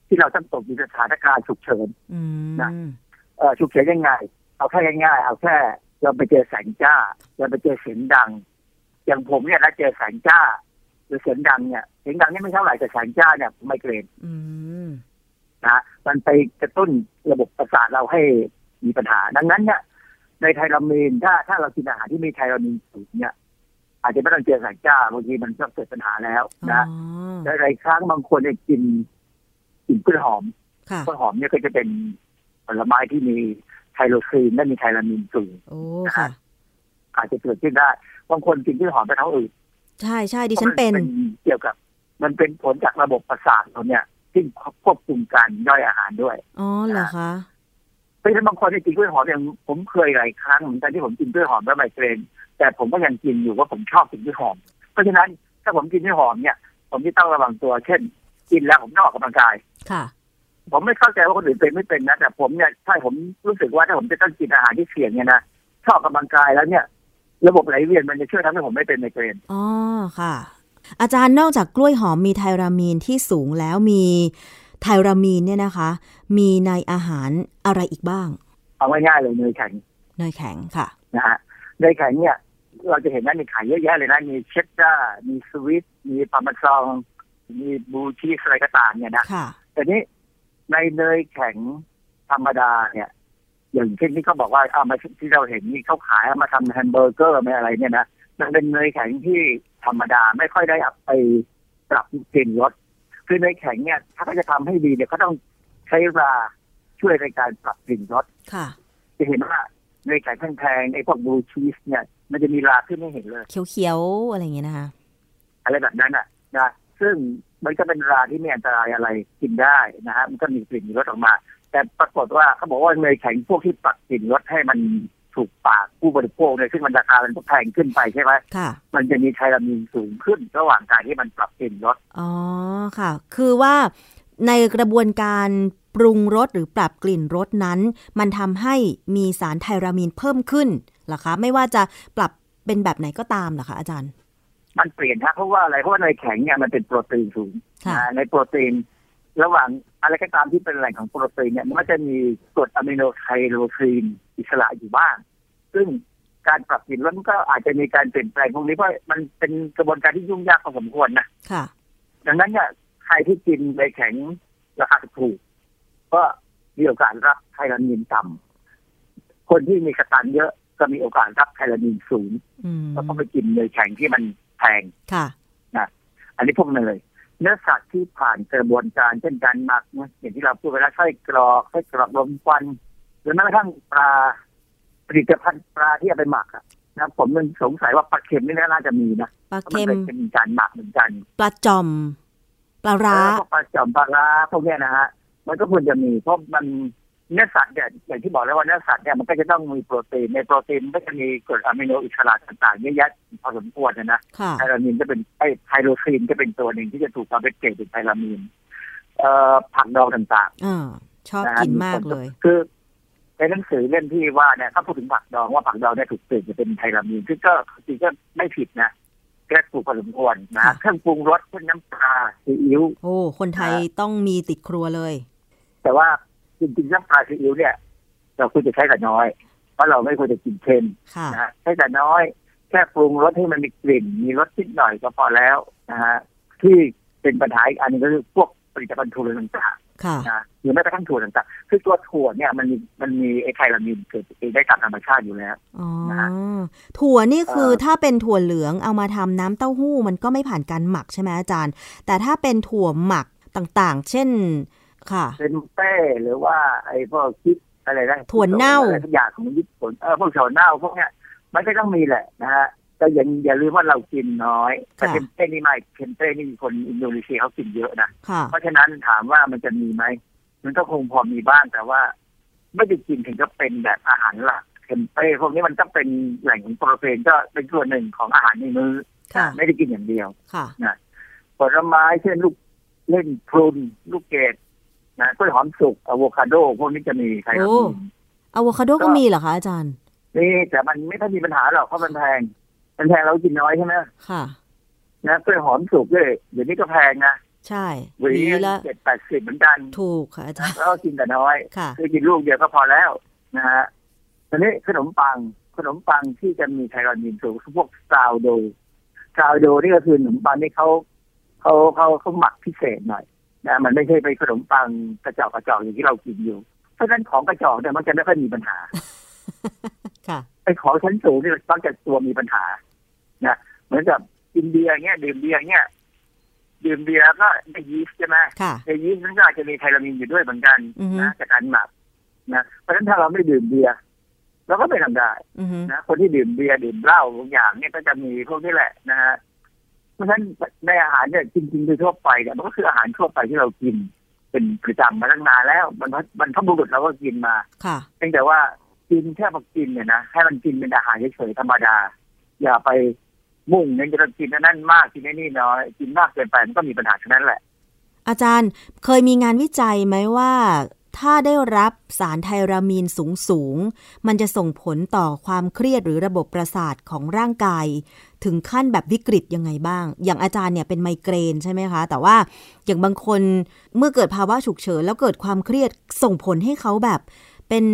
[0.07, 2.21] ที่เราต้องตกอยู่ในสถานการณ์ฉุกเฉินอื
[2.51, 2.71] มนะ
[3.37, 4.11] เอ่อฉุกเฉินยังไง
[4.57, 5.55] เอาแค่ง่ายๆเอาแค่
[6.01, 6.95] เราไปเจอแสงจ้า
[7.37, 8.29] เราไปเจอเสียงดัง
[9.05, 10.39] อย่างผมเนี่ยถ้าเจอแสงจ้า
[11.07, 14.33] หรือเสียงดังเนี่ยเสียงดังนี่ไม่เท่าไหร่แต่แสงจ้าเนี่ยไมเกรนอื
[14.85, 14.87] ม
[15.65, 16.29] นะมันไป
[16.61, 16.89] กระตุ้น
[17.31, 18.21] ระบบประสาทเราให้
[18.85, 19.81] มีปัญหา ดังนั้นเนี่ย
[20.41, 23.33] ในไทรามีนถ้าถ้าเรากินอาหารที่มีไทรามีนสูงเนี่ย
[24.03, 26.83] อาจจะไม่ต้องเจอแสงจ้าบางทีมันก็เกิดปัญหาแล้วอ๋อนะ
[27.59, 28.81] หลายๆครั้งบางคนเนี่ยกิน
[29.87, 30.43] กินพืชหอม
[30.89, 31.87] ค่ะต้นหอมเนี่ยก็จะเป็น
[32.65, 33.37] ผลไม้ที่มี
[33.93, 35.81] ไทโรซีนและมีไทรามีนสูงโอ้
[36.17, 36.27] ค่ะ
[37.17, 37.89] อาจจะเกิดขึ้นได้
[38.29, 39.51] บางคนกินพืชหอมไปเท้าอื่น
[40.03, 41.75] ใช่ใช่ดิฉันเป็นพราะมัเกี่ยวกับ
[42.23, 44.45] มันเป็นผลจากระบบประสาทเราเนี่ยซึ่ง
[44.83, 47.31] ควบคุมการย่อยอาหารด้วย อ๋อเหรอคะ
[48.19, 52.19] เพราะฉะนั้นบางคนที่กินกล้วยหอมอย่างผมเคยหลายครั้งเหมือนกันที่ผมกินกล้วยหอมแล้วไมเกรน
[52.57, 54.57] แต่ผมก็ยังกินอยู่ว่าผมชอบกินกล้วยหอม
[54.91, 55.27] เพราะฉะนั้น
[55.63, 56.57] ถ้าผมกินกล้วยหอมเนี่ย
[56.91, 58.01] ผมที่ต้องระวังตัว เช่น
[58.51, 59.55] กินแล้วผมต้องออกกำลังกาย
[59.91, 60.03] ค่ะ
[60.71, 63.13] ผมไม่เข้าใจว่าคนอื่นเป็นไม่เป็นนะแต่ผมเนี่ยถ้าผม
[63.47, 65.41] รู้สึกว่าถ้าผมจะต้องกินอาหารที่เสี่ยงเนี่ยนะ
[65.85, 66.83] ชอบกำลังกายแล้วเนี่ย
[67.47, 69.63] ระบบไหลเวียนมันจะช่วยทำให้ผมไม่เป็นไมเกรนอ๋อ
[70.19, 70.33] ค่ะ
[71.01, 74.03] อาจารย์นอกจากกล้วยหอมมีไทรามีนที่สูงแล้วมี
[74.81, 75.89] ไทรามีนเนี่ยนะคะ
[76.37, 77.29] มีในอาหาร
[77.65, 78.27] อะไรอีกบ้าง
[78.77, 79.71] เอาง่ายๆเลยเนยแข็ง
[80.17, 81.37] เนยแข็งค่ะนะฮะ
[81.79, 82.37] เนยแข็งเนี่ย
[82.89, 86.83] เราจะเห็นว่ามีขายเยอะแยะเลยนะ มีเชดดาร์มี Swiss มีพาร์เมซอง
[87.59, 90.01] มี blue cheese อะไรก็ตามเนี่ยนะค่ะแต่นี้
[90.71, 91.55] ในเนยแข็ง
[92.31, 93.09] ธรรมดาเนี่ย
[93.75, 98.05] อย่างเช่นที่เขาบอกว่าเอามาที่เราเห็นนี่เขาขายเอามาทำแฮมเบอร์เกอร์ไม่อะไรเนี่ยนะ
[98.39, 99.41] มันเป็นเนยแข็งที่
[99.85, 101.11] ธรรมดาไม่ค่อยได้เอาไป
[101.89, 102.71] ปรับกลิ่นรส
[103.27, 105.33] คือเนยแข็งเนี่ย ถ้าเขาจะทำให้ดีเนี่ยเขาต้อง
[105.87, 106.33] ใช้รา
[107.01, 108.67] ช่วยในการปรับกลิ่นรสค่ะ
[109.17, 109.59] จะเห็นว่า
[110.05, 114.87] เนยแข็งแพงๆไอ้พวกบลูชีสเนี่ย มันจะมีราขึ้นให้เห็นเลย เขียวๆอะไรอย่างเงี้ยนะคะ
[115.63, 116.25] อะไรแบบนั้นอะ
[116.57, 116.69] นะ
[116.99, 117.15] ซึ่ง
[117.65, 119.07] มันก็เป็นราที่ไม่อันตรายอะไร
[119.41, 121.33] กินได้นะฮะมันก็มีกลิ่นมีรสออกมา
[121.75, 124.79] แต่ปรากฏว่าเขาบอกว่าเนยแข็งพวกที่ปรับกลิ่นรสให้มัน
[125.35, 132.29] ถูกปากผู้บริโภคเนี่ยซึ่งมันราคามันแพงขึ้นไปใช่ไหมค่ะมันจะมีไทรามีนสูงขึ้นระหว่างการที่มันปรับกลิ่นรสอ๋อ
[132.99, 133.75] ค่ะ คือว่า
[134.47, 135.49] ในกระบวนการ
[135.95, 137.79] ปรุงรสหรือปรับกลิ่นรสนั้น
[138.19, 138.75] มันทำให้
[139.15, 140.67] มีสารไทรามีนเพิ่มขึ้น
[141.07, 141.81] เหรอคะ ไม่ว่าจะ
[142.17, 142.31] ปรับ
[142.65, 144.11] เป็นแบบไหนก็ตามเหรอคะอาจารย์
[144.79, 147.53] มันเปลี่ยนนะเพราะว่าอะไรเพราะว่าเนยแข็งเนี่ยมันเป็นโปรตีนสูง
[147.85, 148.73] ค่ะนะในโปรตีน
[149.43, 149.69] ระหว่าง
[150.01, 152.17] อะไรก็ตามที่เป็นแหล่งของโปรตีนเนี่ยมันก็จะมี
[152.55, 154.05] กรดอะมิโนไทโรซีน
[154.37, 155.15] อิสระอยู่บ้าง
[155.73, 155.87] ซึ่ง
[156.47, 161.63] การปรับกลิ่นรสมันก็อาจจะมีการเปลี่ยนแปลงพวกนี้เพราะมันเป็นกระบวนการที่ยุ่งยากพอสมควรนะค่ะ
[162.27, 162.69] ดังนั้นเนี่ย
[163.05, 164.13] ใครที่กินเนยแข็ง
[164.79, 165.37] ราคาถูก
[166.13, 166.21] ก็
[166.77, 172.31] มีโอกาสรับไทรามีนต่ำคนที่มีกระตันเยอะก็มีโอกาสรับไทรามีนสูง
[172.65, 174.23] อืมก็ต้องไปกินเนยแข็งที่มัน
[174.59, 174.81] แพง
[175.13, 175.25] ค่ะ
[175.77, 175.87] นะ
[176.37, 176.95] อันนี้พวกเนย
[177.39, 182.63] เนื้อสัตว์ที่ผ่านกระบวนการเช่นการหมักนะอย่างที่เราพูดไปแล้วไส้กรอกไส้กรอกลมควัน
[183.21, 184.09] หรือแม้กระทั่งปลา
[185.07, 186.63] ผลิตภัณฑ์ปลาที่เอาไปหมักอะ
[186.97, 191.09] นะผมมันสงสัยว่าปลาเค็มนี่น่าจะมีนะปลาเพราะมัเค็นมเป็นการหมักเหมือนกัน
[191.39, 191.87] ปลาจอม
[192.83, 195.07] ปลาร้าแล้วก็ปลาจอมปลาร้าพวกเนี้ยนะฮะ
[195.47, 196.65] มันก็ควรจะมีเพราะมัน
[197.33, 203.11] เนื้อสัตว์เนี่ยอย่างที่บอกแล้วว่าเนื้อสัตว์เนี่ยมันก็จะต้องมีโปรตีนในโปรตีนมันก็จะมีกรดอะมิโนอิสระต่างๆเยอะแยะ
[203.41, 208.41] พอสมควรนะนะค่ะไทรามีนก็เป็นไอไทโรซีนก็เป็นตัวหนึ่งที่จะถูกทำเป็นเกรดเป็นไทรามีน
[209.19, 210.87] เอ่อผักดองต่างอ่า
[211.29, 212.57] ชอบๆะฮะกินมากเลย คือ
[213.37, 217.53] ในหนังสือเล่มที่ว่าเนี่ยถ้าพูดถึงผักดองว่าผักดองเนี่ยถูกเกรดจะเป็นไทรามีนซึ่งก็
[217.85, 218.91] จริงก็ไม่ผิดนะ
[219.47, 222.13] แค่ถูกพอสมควรนะค่ะเครื่องปรุงรสเช่นน้ำปลา
[222.45, 225.13] ซีอิ๊วโอ้คนไทยต้องมีติดครัวเลย
[225.83, 226.07] แต่ว่า
[226.65, 227.73] จริงๆน้ำปลาซีอิ๊วเนี่ย
[228.37, 229.25] เราควรจะใช้แต่น้อย
[229.73, 230.85] เพราะเราไม่ควรจะกินเค็ม
[231.15, 232.23] ค่ะนะฮะใช้แต่น้อย
[232.69, 235.57] แค่ปรุงรสให้มันมีกลิ่น มีรสนิดหน่อยก็พอแล้ว
[235.91, 236.15] นะฮะ
[236.61, 236.75] ที่
[237.21, 246.29] เป็นปัญหาอีกอันหนึงก็คือพวกผลิตภัณฑ์ถั่วต่างค่ะๆนะหรือแม้กระทั่งถั่วต่างๆคือตัวถั่วเนี่ยมันมีมันมีไอไทรามีนเกิดเองได้ตามธรรมชาติอยู่แล้วอ๋อนะฮะ
[246.99, 251.73] ถั่วนี่คือเอ่อถ้าเป็นถั่วเหลืองเอามาทำน้ำเต้าหู้มันก็ไม่ผ่านการหมักใช่ไหมอาจารย์
[252.05, 254.83] แต่ถ้าเป็นถั่วหมักต่างๆ เช่นค่ะ
[255.37, 261.09] เป็นเป้หรือว่าไอ้พวกคิดอะไรนะถั่วเน่าอะไรทุกอย่างของญี่ปุ่นเออพวกถั่วเน่าพวกเนี้ย
[261.53, 270.03] มันก็ต้องมีแหละนะฮะแต่อย่าอย่าลืมว่าเรากินน้อยแต่ค่ะเทมเป้นี่ไม่เทมเป้นี่มีคนอินโดนีเซียเขากินเยอะนะค่ะเพราะฉะนั้นถามว่ามันจะมีไหม
[270.63, 272.01] มันก็คงพอมีบ้างแต่ว่า
[272.75, 276.07] ไม่ได้กินถึงก็เป็นแบบอาหารหลักเทมเป้พวกนี้มันก็เป็น
[276.41, 278.93] แหล่งของโปรตีนก็เป็นส่วนหนึ่งของอาหารในมื้อ
[279.35, 280.95] ค่ะไม่ได้กินอย่างเดียวค่ะนะ
[281.59, 282.55] ผลไม้เช่นลูก
[283.09, 283.77] เล่นพรุน
[284.11, 284.55] ลูกเกด
[285.21, 289.93] นะกล้วยหอมสุกอะโวคาโดพวกนี้จะมีไทราโอ้มีนอะโวคาโดก็มีเหรอคะอาจารย์
[290.37, 292.39] นี่แต่มันไม่ค่อยมีปัญหาหรอกเพราะมันแพง
[292.97, 293.93] มันแพงเรากินน้อยใช่ไหม
[294.29, 294.43] ค่ะ
[295.27, 297.33] นะกล้วยหอมสุกด้วยเดี๋ยวนี้ก็แพงนะ
[297.67, 297.85] ใช่
[298.19, 303.09] หวีวีละเจ็ดแปดสิบเหมือนกัน ถูกค่ะอาจารย์แล้วก็กินแต่น้อยค่ะคือกินลูกเดียวก็พอแล้ว
[303.55, 303.83] นะฮะ
[304.49, 305.37] ทีนี้ขนมปัง
[305.77, 308.47] ขนมปังที่จะมีไทรอยมีนสูงคือพวกซาวโด
[309.37, 310.87] ซาวโดนี่ก็คือขนมปังที่เขา
[311.61, 313.23] เขาเขาเขาหมักพิเศษหน่อย
[313.67, 314.87] นะมันไม่ใช่ไปนขนมปัง
[315.25, 316.59] กระจอกกระจอกอย่างที่เรากินอยู่
[316.95, 318.77] เพราะฉะนั้นของกระจอกเนี่ยมันจะไม่ค่อยมีปัญหา
[320.27, 322.63] ค่ะไอ้ของชั้นสูงนี่มักจะตัวมีปัญหา
[323.45, 324.19] นะเหมือนกับ
[324.53, 325.85] กินเบียร์เงี้ยดื่มเบียร์เงี้ย
[326.85, 331.87] ดื่มเบียร์ก็ได้ยีสต์ใช่ไหมค่ะในยีสต์นั้นก็อาจจะมีไทรามีนอยู่ด้วยเหมือนกันอือฮึนะจากการหมัก
[332.53, 333.95] นะเพราะฉะนั้นถ้าเราไม่ดื่มเบียร์
[334.67, 339.33] เราก็ไม่ทำได้อือฮึนะคนที่ดื่มเบียร์ดื่มเหล้าบางอย่างเนี่ยก็จะมีพวกนี้แหละนะฮะ
[340.15, 340.41] เพราะฉะนั้น
[340.85, 343.95] ในอาหารเนี่ยจริงๆโดยทั่วไปเนี่ยมันก็คืออาหารทั่วไปที่เรากิน
[344.51, 346.09] เป็นประจำมาตั้งนานแล้วมัน
[346.39, 347.55] มันพบุรุษเราก็กินมา
[347.85, 348.59] ค่ะเพียงแต่ว่า
[349.09, 351.95] กินแค่พอกินเนี่ยนะให้มันกินเป็นอาหารเฉยๆธรรมดา
[352.61, 352.89] อย่าไป
[353.71, 357.59] มุ่งเน้นจะกินนั่นมากกินนี่น้อยกินมากเกินไปมันก็มีปัญหาทั้งนั้นแหละ
[358.27, 358.69] อาจารย์
[359.03, 360.53] เคยมีงานวิจัยไหมว่า
[361.17, 367.85] ถ้าได้รับสารไทรามีนสูงสูงๆมันจะส่งผลต่อความเครียดหรือระบบประสาทของร่างกาย
[368.43, 372.35] ถึงขั้นแบบวิกฤตยังไงบ้าง อย่างอาจารย์เนี่ยเป็นไมเกรนใช่ไหมคะ แต่ว่า
[372.85, 373.41] อย่างบางคน
[373.97, 375.89] เมื่อเกิดภาวะฉุกเฉินแล้วเกิดความเครียด
[376.23, 377.19] ส่งผลให้เขาแบบ
[377.69, 377.85] เป็น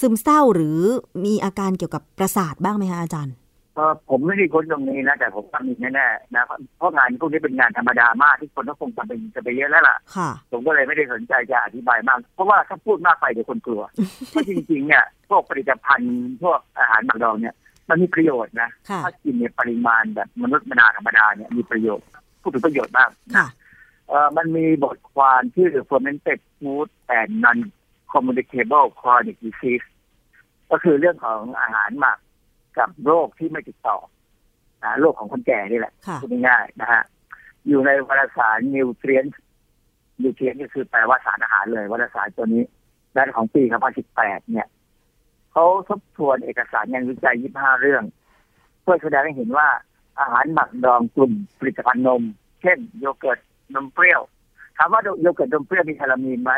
[0.00, 0.78] ซึมเศร้าหรือ
[1.24, 3.34] มีอาการเกี่ยวกับประสาทบ้างไหมคะอาจารย์
[3.74, 6.44] เออผมไม่ได้ค้นตรงนี้นะ แต่ผมทำอีกแน่ๆนะ
[6.78, 13.82] เพราะงานพวกนี้เป็นงานธรรมดามากที่คนก็คงจะไปจะไปเยอะแล้วล่ะค่ะ ผมก็เลยไม่ได้สนใจจะอธิบายมาก เพราะว่าถ้าพูดมากไปเดี๋ยวคนกลัว
[14.30, 17.54] เพราะจริงๆเนี่ยพวกผลิตภัณฑ์พวกอาหารหมักดองเนี่ย
[17.88, 22.08] มันมีประโยชน์นะค่ะถ้ากินในปริมาณแบบมนุษย์มนาธรรมดาเนี่ยมีประโยชน์
[22.42, 23.46] พูดถึงประโยชน์มากค่ะ
[24.08, 27.58] เออมันมีบทความชื่อ fermented food and non
[28.12, 29.86] communicable chronic disease
[30.70, 32.18] ก็คือเรื่องของอาหารหมัก
[32.78, 33.98] กับโรคที่ไม่ติดต่อ
[34.82, 37.02] นะโรคของคนแก่นี่แหละค่ะพูดง่ายๆนะฮะ
[37.68, 39.32] อยู่ในวารสาร Nutrient
[40.22, 42.62] Nutrient ก็คือแปลว่าสารอาหารเลยวารสารตัวนี้
[43.16, 43.62] ด้านของปี
[44.06, 44.66] 2018 เนี่ย
[45.58, 48.04] เขาทบทวนเอกสารงานวิจัย 25 เรื่อง
[48.82, 49.68] เพื่อแสดงให้เห็นว่า
[50.20, 52.22] อาหารหมักดองกลุ่มผลิตภัณฑ์นม
[52.62, 53.38] เช่น โยเกิร์ต
[53.74, 54.20] นมเปรี้ยว
[54.76, 56.52] ถามว่าโยเกิร์ตนมเปรี้ยวมี tyramine ไหม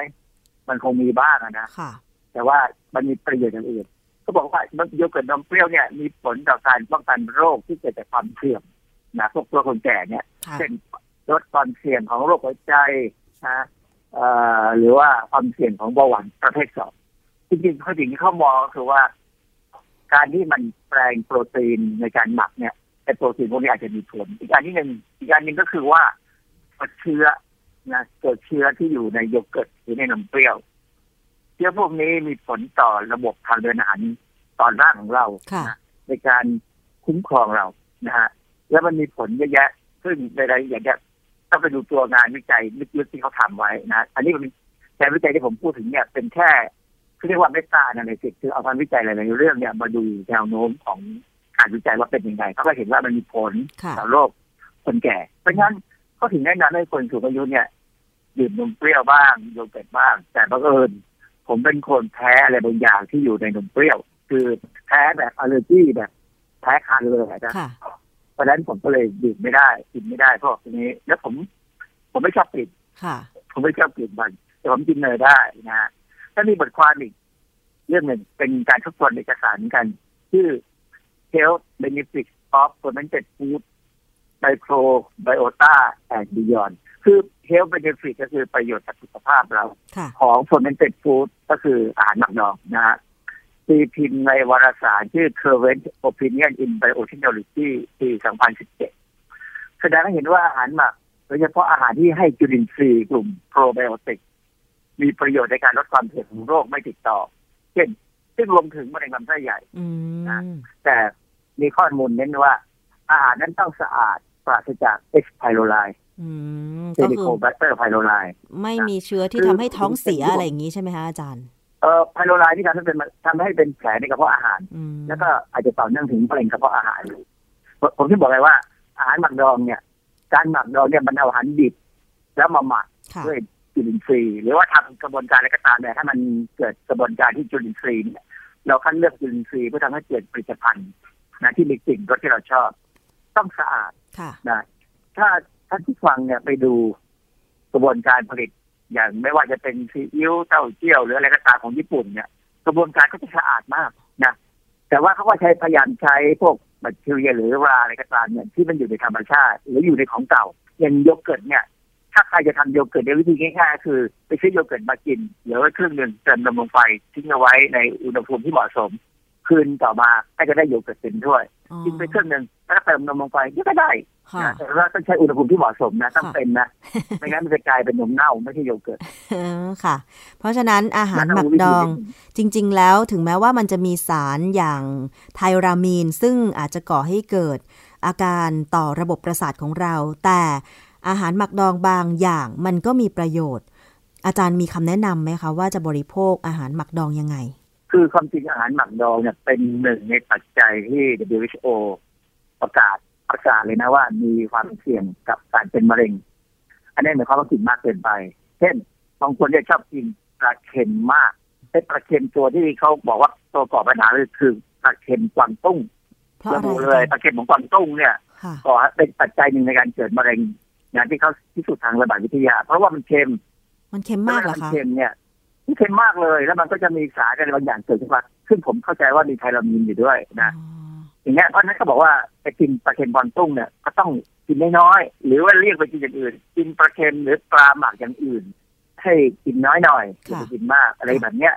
[0.68, 1.90] มันคงมีบ้างอะนะค่ะ
[2.32, 2.58] แต่ว่า
[2.94, 3.86] มันมีประโยชน์อย่างอื่น
[4.22, 4.62] เขาบอกว่า
[4.96, 8.62] โยเกิร์ตนมเปรี้ยวเนี่ยมีผลต่อการป้องกันโรคที่เกิดจากความเสื่อม
[9.18, 10.70] นะพวกตัวคนแก่เนี่ยค่ะเช่น
[11.30, 12.74] ลดความเสี่ยงของโรคหัวใจ
[13.46, 13.64] นะ
[14.14, 14.26] เอ่
[14.62, 16.92] อหรือว่าความเสี่ยงของเบาหวานประเภทสอง
[17.50, 19.00] จริงๆเขาสิ่งที่เขามองก็คือว่า
[20.14, 22.74] การที่มันแปลงโปรตีนในการหมักเนี่ย
[23.04, 24.90] ไอ้โปรตีนพวกนี้อาจจะมีผลอีกอันที่หนึ่ง
[25.20, 26.02] อีกอันหนึ่งก็คือว่า
[26.76, 27.24] เกิดเชื้อ
[27.92, 30.56] นะเกิดเชื้อที่อยู่ในโยเกิร์ตหรือในนมเปรี้ยว
[31.54, 34.00] เชื้อพวกนี้มีผลต่อระบบทางเดินอาหาร
[34.60, 35.76] ตอนร่างของเราค่ะนะ
[36.08, 36.44] ในการ
[37.06, 37.66] คุ้มครองเรา
[38.06, 38.28] นะฮะ
[38.70, 39.68] แล้วมันมีผลเยอะแยะ
[40.04, 40.98] ซึ่งในรายละเอียดเนี่ย
[41.50, 42.62] ต้องไปดูตัวงานวิจัย
[42.98, 44.44] ลึกๆที่เขาทำไว้นะ อันนี้เป็น
[44.98, 46.50] งานวิจัยที่ผมพูดถึงเนี่ยเป็นแค่
[47.20, 50.98] เขาเรียกว่าเมตาในในสิคือเอาการวิจัยหลายๆเรื่องเนี่ยมาดูแนวโน้มของ
[51.58, 53.52] การวิจัยว่าเป็นยังไงเขาก็เห็นว่ามันมีผล
[53.82, 54.30] ค่ะต่อโรค
[54.84, 55.74] คนแก่ เพราะฉะนั้น
[56.18, 57.66] ก็ถึงแนะนำให้คนสูงอายุเนี่ย
[58.38, 60.90] ดื่มนมเปรี้ยวบ้างโยเกิร์ตบ้าง แต่บังเอิญ
[61.48, 63.98] ผมเป็นคนแพ้อะไรบางอย่างที่อยู่ในนมเปรี้ยว
[64.28, 64.44] คือ
[64.86, 66.10] แพ้แบบอัลเลอร์จีแบบ
[66.62, 67.68] แพ้คันเลยนะค่ะ
[68.32, 71.34] เพราะฉะนั้นผมก็เลยดื่มไม่ได้กินไม่ได้เพราะตรงนี้ แล้วผม
[72.12, 72.68] ผมไม่ชอบกลิ่น
[73.02, 73.16] ค่ะ
[73.52, 75.90] ผมไม่ชอบกลิ่นมันแต่ผมกินเนยได้นะฮะ
[76.34, 77.14] ถ้ามีบทความอีก
[77.88, 79.86] เรื่องหนึ่งเป็นการทบทวนเอกสารกัน
[80.32, 80.48] ชื่อ
[81.34, 83.62] Health Benefits of Fermented Food
[84.42, 85.74] Microbiota
[86.16, 86.74] and Beyond
[87.04, 87.18] คือ
[87.48, 89.64] Health Benefit ก็คือประโยชน์ต่อสุขภาพเรา
[89.96, 92.96] ค่ะของ fermented food ก็คืออาหารหมักดองนะฮะ
[93.66, 97.68] ตีพิมพ์ในวารสารชื่อ Current Opinion in Biotechnology
[98.00, 98.08] ปี
[98.96, 100.94] 2017 แสดงให้เห็นว่าอาหารหมัก
[101.26, 104.18] โดยเฉพาะอาหารที่ให้จุลินทรีย์กลุ่มโปรไบโอติก
[105.02, 107.18] มีประโยชน์ในการลดความเสี่ยงของโรคไม่ติดต่อ
[107.74, 107.88] เช่น
[108.36, 109.86] ซึ่งรวมถึงมะเร็งลำไส้ใหญ่อื
[110.50, 110.96] มแต่
[111.60, 112.54] มีข้อมูลเน้นว่า
[113.10, 115.28] อาหารนั้นต้องสะอาดปราศจาก H.
[115.40, 115.88] pylori
[116.20, 116.28] อื
[116.84, 118.12] มก็คือ Helicobacter pylori
[118.62, 121.44] ไม่มีเชื้อที่คือทำให้ท้องเสียอะไรอย่างนี้ใช่ไหมคะอาจารย์
[121.82, 122.96] เอ่อ pylori ที่ทำให้เป็น
[123.26, 127.00] ทำให้เป็นแผลในกระเพาะอาหารอืมแล้วก็อาจจะต่อเนื่องถึงมะเร็งกระเพาะอาหาร
[127.80, 128.54] ผมผมที่บอกเลยว่า
[128.98, 129.80] อาหารหมักดองเนี่ย
[130.34, 131.74] การหมักดองเนี่ยมันเอาอาหารดิบ
[132.36, 133.38] แล้วมาหมักค่ะด้วย
[133.80, 136.18] จุลินทรีย์หรือว่าทำกระบวนการอะไรก็ตามเนี่ยถ้ามัน
[136.56, 138.24] เกิดกระบวนการที่จุลินทรีย์เนี่ย
[138.66, 140.90] เราคัดเลือกจุลินทรีย์เพื่อทำให้เกิดผลิตภัณฑ์
[141.42, 142.70] นะที่มีกลิ่นรสที่เราชอบ
[143.36, 144.60] ต้องสะอาดค่ะนะ
[145.16, 145.28] ถ้า
[145.68, 146.74] ท่านที่ฟังเนี่ยไปดู
[147.72, 148.50] กระบวนการผลิต
[148.92, 152.28] อย่างไม่ว่าจะเป็นซีอิ๊วเต้าเจี้ยวหรืออะไรก็ตามของญี่ปุ่นเนี่ย
[152.66, 153.90] กระบวนการก็จะสะอาดมาก
[154.24, 154.34] นะ
[154.88, 160.44] แต่ว่าเขาก็ใช้พยายามใช้พวกแบคทีเรียหรือราอะไรก็ตามเนี่ยที่มันอยู่ในธรรมชาติ หรืออยู่ในของเก่า
[160.78, 161.64] อย่างโยเกิร์ตเนี่ย
[162.14, 166.78] ถ้าใครจะทำโยเกิร์ตในวิธีง่ายๆคือ ไปซื้อโยเกิร์ตมากินเหลือไว้ครึ่งหนึ่งเติมนมลงไป
[167.14, 168.90] ทิ้งเอาไว้ในอุณหภูมิที่เหมาะสม
[169.48, 173.38] คืนต่อมาก็จะได้โยเกิร์ตเต็มถ้วยอ๋อกินไปครึ่งหนึ่งแล้วก็เติมนมลงไป
[173.68, 173.90] ก็ได้
[174.32, 176.66] ค่ะนะแต่ว่าต้องใช้อุณหภูมิที่เหมาะสมนะต้องค่ะเป็นนะ
[177.18, 179.00] ไม่งั้นมันจะกลายเป็นนมเน่าไม่ใช่โยเกิร์ต
[179.30, 179.96] เออค่ะ
[180.38, 184.82] เพราะฉะนั้นอาหารหมักดองมันต้องรู้วิธีจริง ๆ แล้วถึงแม้ว่ามันจะมีสารอย่าง
[185.36, 187.58] tyramine ซึ่งอาจจะก่อให้เกิด
[188.06, 189.94] อาการต่อระบบประสาทของเรา
[190.24, 190.42] แต่
[191.08, 193.66] อาหารหมักดองบางอย่างมันก็มีประโยชน์
[194.26, 197.36] อาจารย์มีคำแนะนำไหมคะว่าจะบริโภคอาหารหมักดองยังไง
[197.92, 201.04] คือความจริงอาหารหมักดองเนี่ยเป็นหนึ่งในปัจจัยที่
[201.36, 201.66] WHO
[202.60, 202.96] ประกาศ
[203.30, 206.12] ประกาศเลยนะว่ามีความเสี่ยงกับการเป็นมะเร็ง
[206.94, 208.10] อันนี้หมายความว่ากินมากเกินไป
[208.60, 208.74] เช่น
[209.20, 210.04] บางคนเนี่ยชอบกิน
[210.40, 211.32] ปลาเค็มมาก
[211.70, 215.78] ไอ้ปลาเค็มตัวที่เขาบอกว่าตัวก่อปัญหาเลยคือปลาเค็มกวางตุ้ง
[216.38, 220.40] เพราะอะไรระบุเลยปลาเค็มของกวางตุ้งเนี่ยค่ะก่อเป็นปัจจัยหนึ่งในการเกิดมะเร็ง
[220.92, 223.30] อย่างที่เขาพิสูจน์ทางระบาดวิทยา เพราะว่ามันเค็ม
[223.92, 225.12] มันเค็มมากเหรอแล้วนคะเค็มเนี่ย
[225.66, 230.50] ที่เค็มมากเลยแล้วมันก็จะมีสารอะไรบางอย่างเกิดขึ้นมาซึ่งผมเข้าใจว่ามีไทรามีนอยู่ด้วยนะ
[231.22, 232.12] อย่างเงี้ยเพราะฉะนั้นก็บอกว่า
[232.42, 234.10] ไปกินปลาเค็มบอลตุ้งเนี่ยก็ต้อง
[234.46, 238.44] กินน้อยๆหรือว่าเลี่ยงไปกินอย่างอื่น กินปลาเค็มหรือปลาหมักอย่างอื่น
[239.02, 239.12] ให้
[239.44, 241.54] กินน้อยหน่อยอย่าไปกินมากอะไรแบบเนี้ย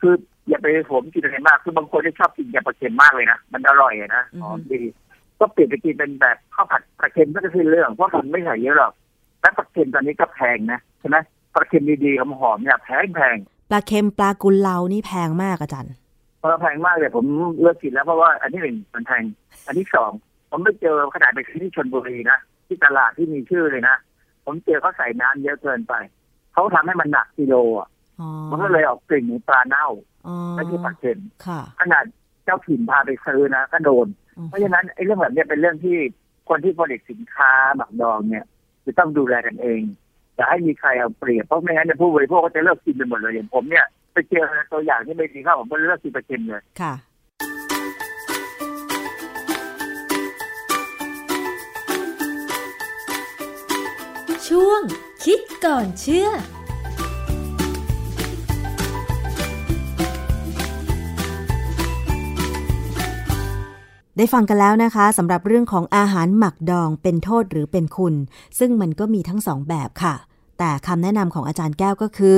[0.00, 0.14] คือ
[0.48, 4.80] อย่าไปผมกินอะไรมากคือบางคนที่ชอบกินยำปลาเค็มมากเลยนะมันอร่อยอะนะหอมดี
[5.44, 8.92] ก็เปลี่ยนไปกินเป็นแบบข้าวผัดปลาเค็มก็จะคือเรื่องเพราะมันไม่ใส่เยอะหรอก
[9.40, 11.16] และปลาเค็มตอนนี้ก็แพงนะใช่ไหม
[11.54, 13.36] ปลาเค็มดีๆหอมๆเนี่ยแพงแพง
[13.70, 15.94] ปลาเค็มปลากุลเลานี่แพงมากอาจารย์
[16.38, 17.26] เพราะแพงมากเลยผม
[17.60, 19.22] เลิกกินแล้วเพราะว่าอันที่หนึ่งมันแพง
[19.66, 20.10] อันที่สอง
[20.50, 23.96] ผมไปเจอขนาดไปซื้อที่ชนบุรีนะที่ตลาดที่มีชื่อเลยนะ
[24.44, 25.94] ผมเจอเขาใส่น้ำเยอะเกินไป
[26.52, 27.88] เขาทำให้มันหนักกิโลอะ
[28.20, 29.86] อ๋อมันก็เลยออกกลิ่นเหมือนปลาเน่า
[30.26, 32.04] อ๋อไม่ใช่ปลาเค็มค่ะขนาด
[32.44, 34.06] เจ้าถิ่นพาไปซื้อนะก็โดน
[34.48, 35.96] เพราะฉะนั้นไอ้เรื่องแบบเนี้ยเป็นเรื่องที่
[36.48, 38.44] คนที่ผลิตสินค้าหมักดองเนี่ย
[38.86, 39.82] จะต้องดูแลกันเอง
[40.36, 46.94] อย่าให้มีใครเอาเปรียบเพราะไม่งั้นเนี่ยผู้บริโภคก็จะเลิกกินไปหมดเลยอย่างผมเนี่ยไปเจอตัวอย่างที่ไม่ดีเข้าผมก็เลิกกินปลาเค็มเลยค่ะ
[54.48, 54.82] ช่วง
[55.24, 56.28] คิดก่อนเชื่อ
[64.16, 68.14] ได้ฟังกันแล้วนะคะสำหรับเรื่องของอาหารหมักดองเป็นโทษหรือเป็นคุณ
[68.58, 70.14] ซึ่งมันก็มีทั้งสองแบบค่ะ
[70.58, 72.36] แต่คำแนะนำของอาจารย์แก้วก็คือ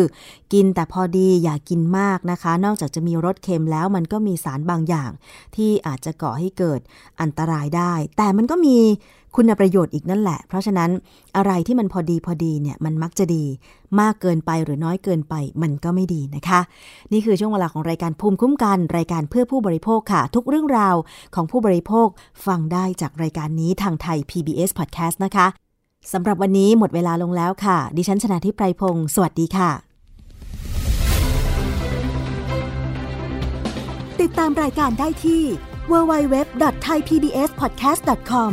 [0.53, 5.11] กินแต่พอดีอย่ากินมากนะคะ นอกจากจะมีรสเค็มแล้วมันก็มีสารบางอย่าง
[5.57, 6.81] ที่อาจจะก่อให้เกิด
[7.21, 8.79] อันตรายได้ แต่มันก็มี
[9.37, 10.91] คุณประโยชน์อีกนั่นแหละ เพราะฉะนั้น
[11.37, 13.45] อะไรที่มันพอดีพอดีเนี่ยมันมักจะดี
[14.01, 16.61] มากเกินไปหรือน้อยเกินไปมันก็ไม่ดีนะคะ
[17.13, 20.97] นี่คือช่วงเวลาของรายการภูมิคุ้มกัน รายการเพื่อผู้บริโภคค่ะ ทุกเรื่องราว
[21.35, 22.09] ของผู้บริโภค
[22.47, 25.47] ฟังได้จากรายการนี้ทางไทย PBS Podcast นะคะ
[26.13, 29.71] สำหรับวันนี้หมดเวลาลงแล้วค่ะ ดิฉันชนะทิพไพรพงศ์สวัสดีค่ะ
[34.21, 35.43] ติดตามรายการได้ที่
[35.91, 38.53] www.thaipbspodcast.com